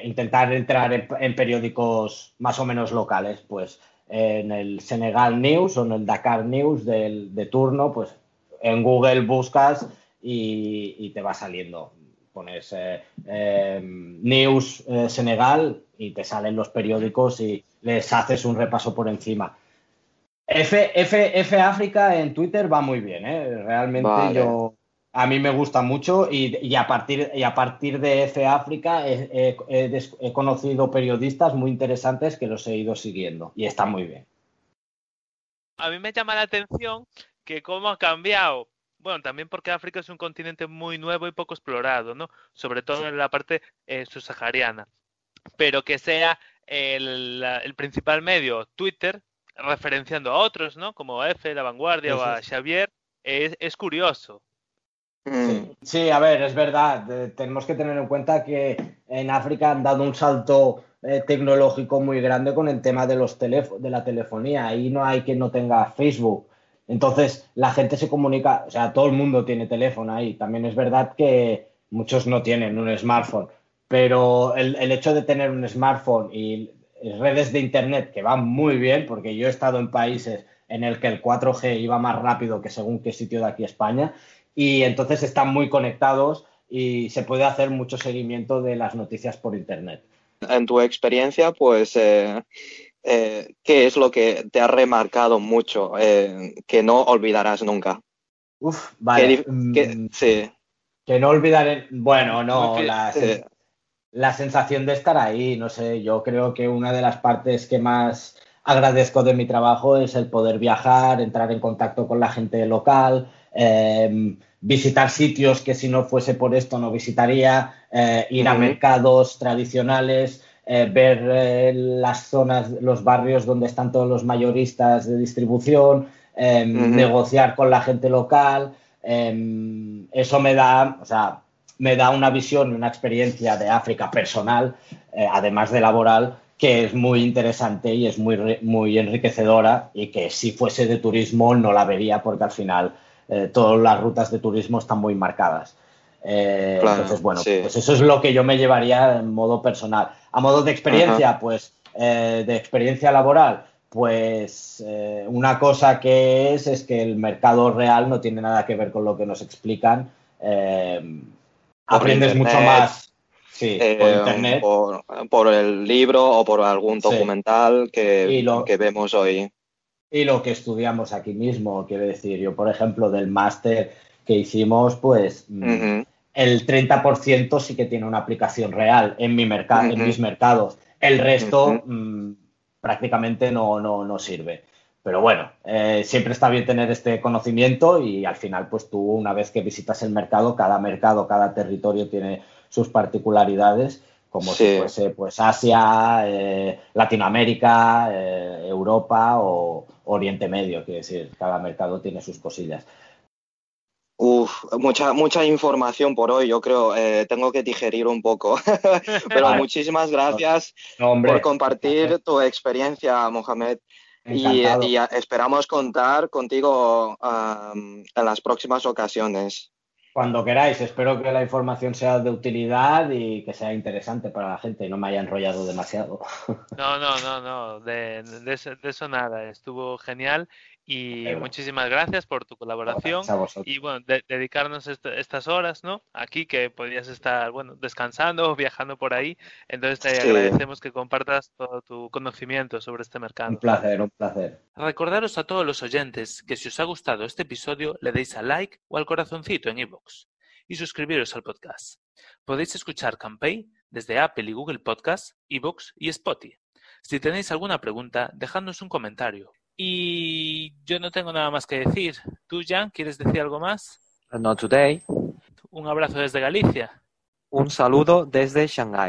intentar 0.03 0.53
entrar 0.53 0.93
en, 0.93 1.35
periódicos 1.35 2.33
más 2.39 2.59
o 2.59 2.65
menos 2.65 2.93
locales, 2.93 3.43
pues 3.45 3.81
en 4.07 4.53
el 4.53 4.79
Senegal 4.79 5.41
News 5.41 5.75
o 5.77 5.85
en 5.85 5.91
el 5.91 6.05
Dakar 6.05 6.45
News 6.45 6.85
de 6.85 7.49
turno, 7.51 7.91
pues 7.91 8.15
en 8.61 8.81
Google 8.83 9.21
buscas 9.21 9.85
y 10.21 11.09
te 11.09 11.21
va 11.21 11.33
saliendo 11.33 11.91
pones 12.39 12.71
eh, 12.71 13.03
eh, 13.27 13.81
News 13.83 14.85
eh, 14.87 15.09
Senegal 15.09 15.83
y 15.97 16.11
te 16.11 16.23
salen 16.23 16.55
los 16.55 16.69
periódicos 16.69 17.41
y 17.41 17.65
les 17.81 18.13
haces 18.13 18.45
un 18.45 18.55
repaso 18.55 18.95
por 18.95 19.09
encima. 19.09 19.57
F, 20.47 20.91
F, 20.95 21.59
África 21.59 22.15
en 22.15 22.33
Twitter 22.33 22.71
va 22.71 22.79
muy 22.79 23.01
bien, 23.01 23.23
realmente 23.65 24.09
yo 24.33 24.73
a 25.11 25.27
mí 25.27 25.37
me 25.37 25.49
gusta 25.49 25.81
mucho 25.81 26.29
y, 26.31 26.73
a, 26.75 26.87
partir, 26.87 27.29
y 27.35 27.43
a 27.43 27.53
partir 27.53 27.99
de 27.99 28.23
F 28.23 28.45
África 28.45 29.05
he, 29.05 29.57
he, 29.67 30.33
conocido 30.33 30.89
periodistas 30.89 31.53
muy 31.53 31.69
interesantes 31.71 32.37
que 32.37 32.47
los 32.47 32.65
he 32.67 32.77
ido 32.77 32.95
siguiendo 32.95 33.51
y 33.53 33.65
está 33.65 33.85
muy 33.85 34.05
bien. 34.05 34.25
A 35.77 35.89
mí 35.89 35.99
me 35.99 36.13
llama 36.13 36.35
la 36.35 36.43
atención 36.43 37.05
que 37.43 37.61
cómo 37.61 37.89
ha 37.89 37.97
cambiado 37.97 38.69
bueno, 38.99 39.21
también 39.21 39.49
porque 39.49 39.71
África 39.71 39.99
es 39.99 40.09
un 40.09 40.17
continente 40.17 40.67
muy 40.67 40.97
nuevo 40.97 41.27
y 41.27 41.31
poco 41.31 41.53
explorado, 41.53 42.15
¿no? 42.15 42.29
Sobre 42.53 42.81
todo 42.81 43.07
en 43.07 43.17
la 43.17 43.29
parte 43.29 43.61
eh, 43.87 44.05
subsahariana. 44.05 44.87
Pero 45.57 45.83
que 45.83 45.97
sea 45.97 46.39
el, 46.67 47.73
principal 47.75 48.21
medio, 48.21 48.67
Twitter, 48.75 49.21
referenciando 49.55 50.31
a 50.31 50.37
otros, 50.37 50.77
¿no? 50.77 50.93
Como 50.93 51.23
F, 51.23 51.53
La 51.55 51.63
Vanguardia 51.63 52.15
o 52.15 52.21
a 52.21 52.41
Xavier, 52.41 52.91
es, 53.23 53.77
curioso. 53.77 54.41
Sí, 55.81 56.09
a 56.09 56.19
ver, 56.19 56.41
es 56.41 56.55
verdad. 56.55 57.05
tenemos 57.35 57.65
que 57.65 57.75
tener 57.75 57.97
en 57.97 58.07
cuenta 58.07 58.43
que 58.43 58.97
en 59.07 59.29
África 59.29 59.71
han 59.71 59.83
dado 59.83 60.03
un 60.03 60.15
salto 60.15 60.83
eh, 61.01 61.23
tecnológico 61.25 62.01
muy 62.01 62.19
grande 62.19 62.53
con 62.53 62.67
el 62.67 62.81
tema 62.81 63.07
de 63.07 63.15
los 63.15 63.39
de 63.39 63.89
la 63.89 64.03
telefonía. 64.03 64.67
Ahí 64.67 64.89
no 64.89 65.05
hay 65.05 65.21
quien 65.21 65.39
no 65.39 65.51
tenga 65.51 65.91
Facebook. 65.91 66.49
Entonces, 66.89 67.47
la 67.53 67.71
gente 67.71 67.97
se 67.97 68.09
comunica, 68.09 68.65
o 68.67 68.71
sea, 68.71 68.93
todo 68.93 69.05
el 69.05 69.11
mundo 69.11 69.45
tiene 69.45 69.67
teléfono 69.67 70.11
ahí. 70.11 70.33
También 70.33 70.65
es 70.65 70.75
verdad 70.75 71.13
que 71.15 71.67
muchos 71.91 72.25
no 72.25 72.41
tienen 72.41 72.79
un 72.79 72.97
smartphone, 72.97 73.47
pero 73.87 74.55
el, 74.55 74.91
hecho 74.91 75.13
de 75.13 75.21
tener 75.21 75.51
un 75.51 75.69
smartphone 75.69 76.31
y 76.33 76.71
redes 77.19 77.53
de 77.53 77.59
Internet 77.59 78.11
que 78.11 78.23
van 78.23 78.43
muy 78.43 78.77
bien, 78.77 79.05
porque 79.05 79.35
yo 79.35 79.45
he 79.45 79.51
estado 79.51 79.77
en 79.77 79.91
países 79.91 80.47
en 80.67 80.83
el 80.83 80.99
que 80.99 81.07
el 81.07 81.21
4G 81.21 81.79
iba 81.79 81.99
más 81.99 82.19
rápido 82.21 82.59
que 82.59 82.71
según 82.71 83.03
qué 83.03 83.13
sitio 83.13 83.39
de 83.39 83.45
aquí 83.45 83.63
España, 83.63 84.15
y 84.55 84.81
entonces 84.81 85.21
están 85.21 85.53
muy 85.53 85.69
conectados 85.69 86.45
y 86.71 87.11
se 87.11 87.21
puede 87.21 87.43
hacer 87.43 87.69
mucho 87.69 87.97
seguimiento 87.97 88.63
de 88.63 88.75
las 88.75 88.95
noticias 88.95 89.37
por 89.37 89.55
Internet. 89.55 90.01
En 90.49 90.65
tu 90.65 90.81
experiencia, 90.81 91.51
pues... 91.51 91.95
Eh 91.95 92.41
eh, 93.03 93.55
¿qué 93.63 93.87
es 93.87 93.97
lo 93.97 94.11
que 94.11 94.47
te 94.51 94.61
ha 94.61 94.67
remarcado 94.67 95.39
mucho, 95.39 95.93
eh, 95.97 96.55
que 96.67 96.83
no 96.83 97.03
olvidarás 97.03 97.63
nunca? 97.63 98.01
Uf, 98.59 98.91
vale. 98.99 99.43
Mm, 99.47 100.07
sí. 100.11 100.51
Que 101.05 101.19
no 101.19 101.29
olvidaré, 101.29 101.87
bueno, 101.91 102.43
no, 102.43 102.81
la, 102.81 103.11
la 104.11 104.33
sensación 104.33 104.85
de 104.85 104.93
estar 104.93 105.17
ahí, 105.17 105.57
no 105.57 105.69
sé, 105.69 106.03
yo 106.03 106.23
creo 106.23 106.53
que 106.53 106.67
una 106.67 106.91
de 106.91 107.01
las 107.01 107.17
partes 107.17 107.67
que 107.67 107.79
más 107.79 108.37
agradezco 108.63 109.23
de 109.23 109.33
mi 109.33 109.45
trabajo 109.45 109.97
es 109.97 110.15
el 110.15 110.29
poder 110.29 110.59
viajar, 110.59 111.21
entrar 111.21 111.51
en 111.51 111.59
contacto 111.59 112.07
con 112.07 112.19
la 112.19 112.29
gente 112.29 112.65
local, 112.65 113.31
em, 113.53 114.37
visitar 114.61 115.09
sitios 115.09 115.61
que 115.61 115.73
si 115.73 115.87
no 115.87 116.03
fuese 116.03 116.33
por 116.35 116.53
esto 116.53 116.77
no 116.77 116.91
visitaría, 116.91 117.87
eh, 117.91 118.27
ir 118.29 118.47
a 118.47 118.53
mercados 118.55 119.39
tradicionales, 119.39 120.43
eh, 120.69 120.87
ver 120.89 121.73
las 121.75 122.27
zonas, 122.27 122.69
los 122.81 123.03
barrios 123.03 123.45
donde 123.45 123.65
están 123.65 123.91
todos 123.91 124.07
los 124.07 124.23
mayoristas 124.23 125.07
de 125.07 125.17
distribución, 125.17 126.07
em, 126.35 126.95
negociar 126.95 127.55
con 127.55 127.69
la 127.69 127.81
gente 127.81 128.07
local. 128.09 128.73
Em, 129.03 130.05
eso 130.11 130.39
me 130.39 130.53
da, 130.53 130.99
o 131.01 131.05
sea, 131.05 131.39
me 131.79 131.95
da 131.95 132.11
una 132.11 132.29
visión 132.29 132.71
y 132.71 132.75
una 132.75 132.87
experiencia 132.87 133.57
de 133.57 133.69
África 133.69 134.11
personal, 134.11 134.75
además 135.31 135.71
de 135.71 135.81
laboral, 135.81 136.37
que 136.59 136.83
es 136.83 136.93
muy 136.93 137.23
interesante 137.23 137.95
y 137.95 138.05
es 138.05 138.19
muy, 138.19 138.59
muy 138.61 138.99
enriquecedora 138.99 139.91
y 139.93 140.07
que 140.07 140.29
si 140.29 140.51
fuese 140.51 140.85
de 140.87 140.97
turismo 140.97 141.55
no 141.55 141.71
la 141.71 141.85
vería 141.85 142.21
porque 142.21 142.43
al 142.43 142.51
final 142.51 142.93
eh, 143.29 143.49
todas 143.53 143.79
las 143.79 144.01
rutas 144.01 144.31
de 144.31 144.39
turismo 144.39 144.79
están 144.79 144.97
muy 144.99 145.15
marcadas. 145.15 145.77
Eh, 146.23 146.79
entonces, 146.81 147.21
bueno, 147.21 147.41
pues 147.43 147.75
eso 147.75 147.93
es 147.93 148.01
lo 148.01 148.21
que 148.21 148.33
yo 148.33 148.43
me 148.43 148.57
llevaría 148.57 149.17
en 149.17 149.33
modo 149.33 149.61
personal. 149.61 150.11
A 150.31 150.41
modo 150.41 150.63
de 150.63 150.71
experiencia, 150.71 151.39
pues 151.39 151.73
eh, 151.95 152.43
de 152.45 152.55
experiencia 152.55 153.11
laboral, 153.11 153.65
pues 153.89 154.83
una 155.27 155.57
cosa 155.59 155.99
que 155.99 156.53
es 156.53 156.67
es 156.67 156.83
que 156.83 157.01
el 157.01 157.15
mercado 157.15 157.71
real 157.71 158.07
no 158.09 158.21
tiene 158.21 158.41
nada 158.41 158.65
que 158.65 158.75
ver 158.75 158.91
con 158.91 159.05
lo 159.05 159.17
que 159.17 159.25
nos 159.25 159.41
explican. 159.41 160.11
aprendes 161.87 162.35
mucho 162.35 162.61
más 162.61 163.09
Sí, 163.59 163.77
por 163.99 164.07
eh, 164.07 164.15
internet. 164.19 164.61
Por, 165.29 165.47
el 165.49 165.83
libro 165.83 166.25
o 166.25 166.45
por 166.45 166.61
algún 166.61 166.99
documental 166.99 167.89
que, 167.91 168.45
que 168.65 168.77
vemos 168.77 169.13
hoy. 169.13 169.51
Y 170.09 170.23
lo 170.23 170.41
que 170.41 170.51
estudiamos 170.51 171.11
aquí 171.11 171.33
mismo, 171.33 171.85
quiero 171.85 172.05
decir, 172.05 172.39
yo, 172.39 172.55
por 172.55 172.69
ejemplo, 172.69 173.11
del 173.11 173.27
máster 173.27 173.91
que 174.25 174.33
hicimos, 174.33 174.95
pues 174.95 175.45
mm, 175.49 176.01
el 176.33 176.65
30% 176.65 177.59
sí 177.59 177.75
que 177.75 177.85
tiene 177.85 178.05
una 178.05 178.19
aplicación 178.19 178.71
real 178.71 179.15
en, 179.17 179.35
mi 179.35 179.45
mercado, 179.45 179.91
en 179.91 180.05
mis 180.05 180.19
mercados. 180.19 180.77
El 180.99 181.19
resto 181.19 181.81
mm, 181.85 182.31
prácticamente 182.81 183.51
no, 183.51 183.79
no, 183.79 184.05
no, 184.05 184.19
sirve. 184.19 184.63
Pero 185.01 185.21
bueno, 185.21 185.49
eh, 185.65 186.03
siempre 186.05 186.33
está 186.33 186.49
bien 186.49 186.65
tener 186.65 186.91
este 186.91 187.21
conocimiento 187.21 188.01
y 188.01 188.25
al 188.25 188.35
final, 188.35 188.67
pues 188.67 188.89
tú, 188.89 188.99
una 188.99 189.33
vez 189.33 189.49
que 189.49 189.61
visitas 189.61 190.03
el 190.03 190.11
mercado, 190.11 190.55
cada 190.55 190.77
mercado, 190.77 191.27
cada 191.27 191.53
territorio 191.53 192.09
tiene 192.09 192.41
sus 192.69 192.89
particularidades, 192.89 194.03
como 194.29 194.53
si 194.53 194.77
fuese 194.77 195.09
pues 195.09 195.39
Asia, 195.39 196.23
eh, 196.27 196.79
Latinoamérica, 196.93 198.09
eh, 198.11 198.67
Europa 198.67 199.39
o 199.39 199.87
Oriente 200.05 200.47
Medio, 200.47 200.85
quiere 200.85 200.99
decir, 200.99 201.31
cada 201.37 201.59
mercado 201.59 201.99
tiene 202.01 202.21
sus 202.21 202.37
cosillas. 202.37 202.85
Uf, 204.49 204.73
mucha, 204.79 205.13
mucha 205.13 205.45
información 205.45 206.15
por 206.15 206.31
hoy, 206.31 206.47
yo 206.47 206.61
creo. 206.61 206.95
Eh, 206.95 207.25
tengo 207.27 207.51
que 207.51 207.63
digerir 207.63 208.07
un 208.07 208.21
poco. 208.21 208.59
Pero 209.29 209.53
muchísimas 209.55 210.11
gracias 210.11 210.73
por 210.97 211.41
compartir 211.41 212.19
tu 212.19 212.41
experiencia, 212.41 213.29
Mohamed. 213.29 213.79
Y, 214.25 214.95
esperamos 215.11 215.65
contar 215.65 216.29
contigo 216.29 217.17
en 217.21 218.25
las 218.25 218.41
próximas 218.41 218.85
ocasiones. 218.85 219.71
Cuando 220.11 220.43
queráis, 220.43 220.81
espero 220.81 221.21
que 221.21 221.31
la 221.31 221.43
información 221.43 221.93
sea 221.93 222.19
de 222.19 222.31
utilidad 222.31 223.09
y 223.11 223.45
que 223.45 223.53
sea 223.53 223.73
interesante 223.73 224.29
para 224.29 224.49
la 224.49 224.57
gente 224.57 224.85
y 224.85 224.89
no 224.89 224.97
me 224.97 225.07
haya 225.07 225.21
enrollado 225.21 225.65
demasiado. 225.65 226.19
No, 226.75 226.97
no, 226.97 227.19
no, 227.19 227.41
no, 227.41 227.79
de, 227.79 228.23
eso, 228.83 229.07
nada, 229.07 229.49
estuvo 229.49 229.97
genial 229.97 230.49
y 230.91 231.35
muchísimas 231.35 231.87
gracias 231.87 232.25
por 232.25 232.45
tu 232.45 232.57
colaboración 232.57 233.23
y 233.63 233.77
bueno, 233.77 234.03
dedicarnos 234.27 234.87
estas 234.87 235.47
horas, 235.47 235.83
¿no? 235.83 236.01
Aquí 236.13 236.47
que 236.47 236.71
podrías 236.71 237.07
estar, 237.07 237.51
bueno, 237.51 237.75
descansando 237.75 238.49
o 238.49 238.55
viajando 238.55 238.97
por 238.97 239.13
ahí, 239.13 239.37
entonces 239.67 239.99
te 239.99 240.19
agradecemos 240.19 240.79
que 240.79 240.91
compartas 240.91 241.51
todo 241.55 241.83
tu 241.83 242.09
conocimiento 242.09 242.81
sobre 242.81 243.03
este 243.03 243.19
mercado. 243.19 243.51
Un 243.51 243.57
placer, 243.57 244.01
un 244.01 244.09
placer. 244.09 244.63
Recordaros 244.75 245.37
a 245.37 245.43
todos 245.43 245.63
los 245.63 245.83
oyentes 245.83 246.41
que 246.41 246.55
si 246.55 246.69
os 246.69 246.79
ha 246.79 246.85
gustado 246.85 247.23
este 247.23 247.43
episodio 247.43 247.95
le 248.01 248.11
deis 248.11 248.35
a 248.35 248.41
like 248.41 248.79
o 248.87 248.97
al 248.97 249.05
corazoncito 249.05 249.69
en 249.69 249.77
iVoox 249.77 250.25
y 250.67 250.75
suscribiros 250.75 251.35
al 251.35 251.43
podcast. 251.43 252.01
Podéis 252.45 252.73
escuchar 252.73 253.19
Campaign 253.19 253.71
desde 253.91 254.17
Apple 254.17 254.49
y 254.49 254.53
Google 254.53 254.79
Podcast, 254.79 255.37
iVoox 255.49 255.93
y 255.97 256.09
Spotify. 256.09 256.57
Si 257.03 257.19
tenéis 257.19 257.51
alguna 257.51 257.79
pregunta, 257.79 258.31
dejadnos 258.33 258.81
un 258.81 258.89
comentario 258.89 259.51
y 259.81 260.73
yo 260.83 260.99
no 260.99 261.09
tengo 261.09 261.31
nada 261.31 261.49
más 261.49 261.65
que 261.65 261.79
decir. 261.79 262.17
¿Tú, 262.47 262.59
Jan, 262.67 262.89
quieres 262.89 263.17
decir 263.17 263.39
algo 263.39 263.61
más? 263.61 263.97
No 264.29 264.53
today. 264.53 265.01
Un 265.71 265.87
abrazo 265.87 266.19
desde 266.19 266.41
Galicia. 266.41 267.01
Un 267.49 267.69
saludo 267.69 268.25
desde 268.25 268.67
Shanghái. 268.67 269.07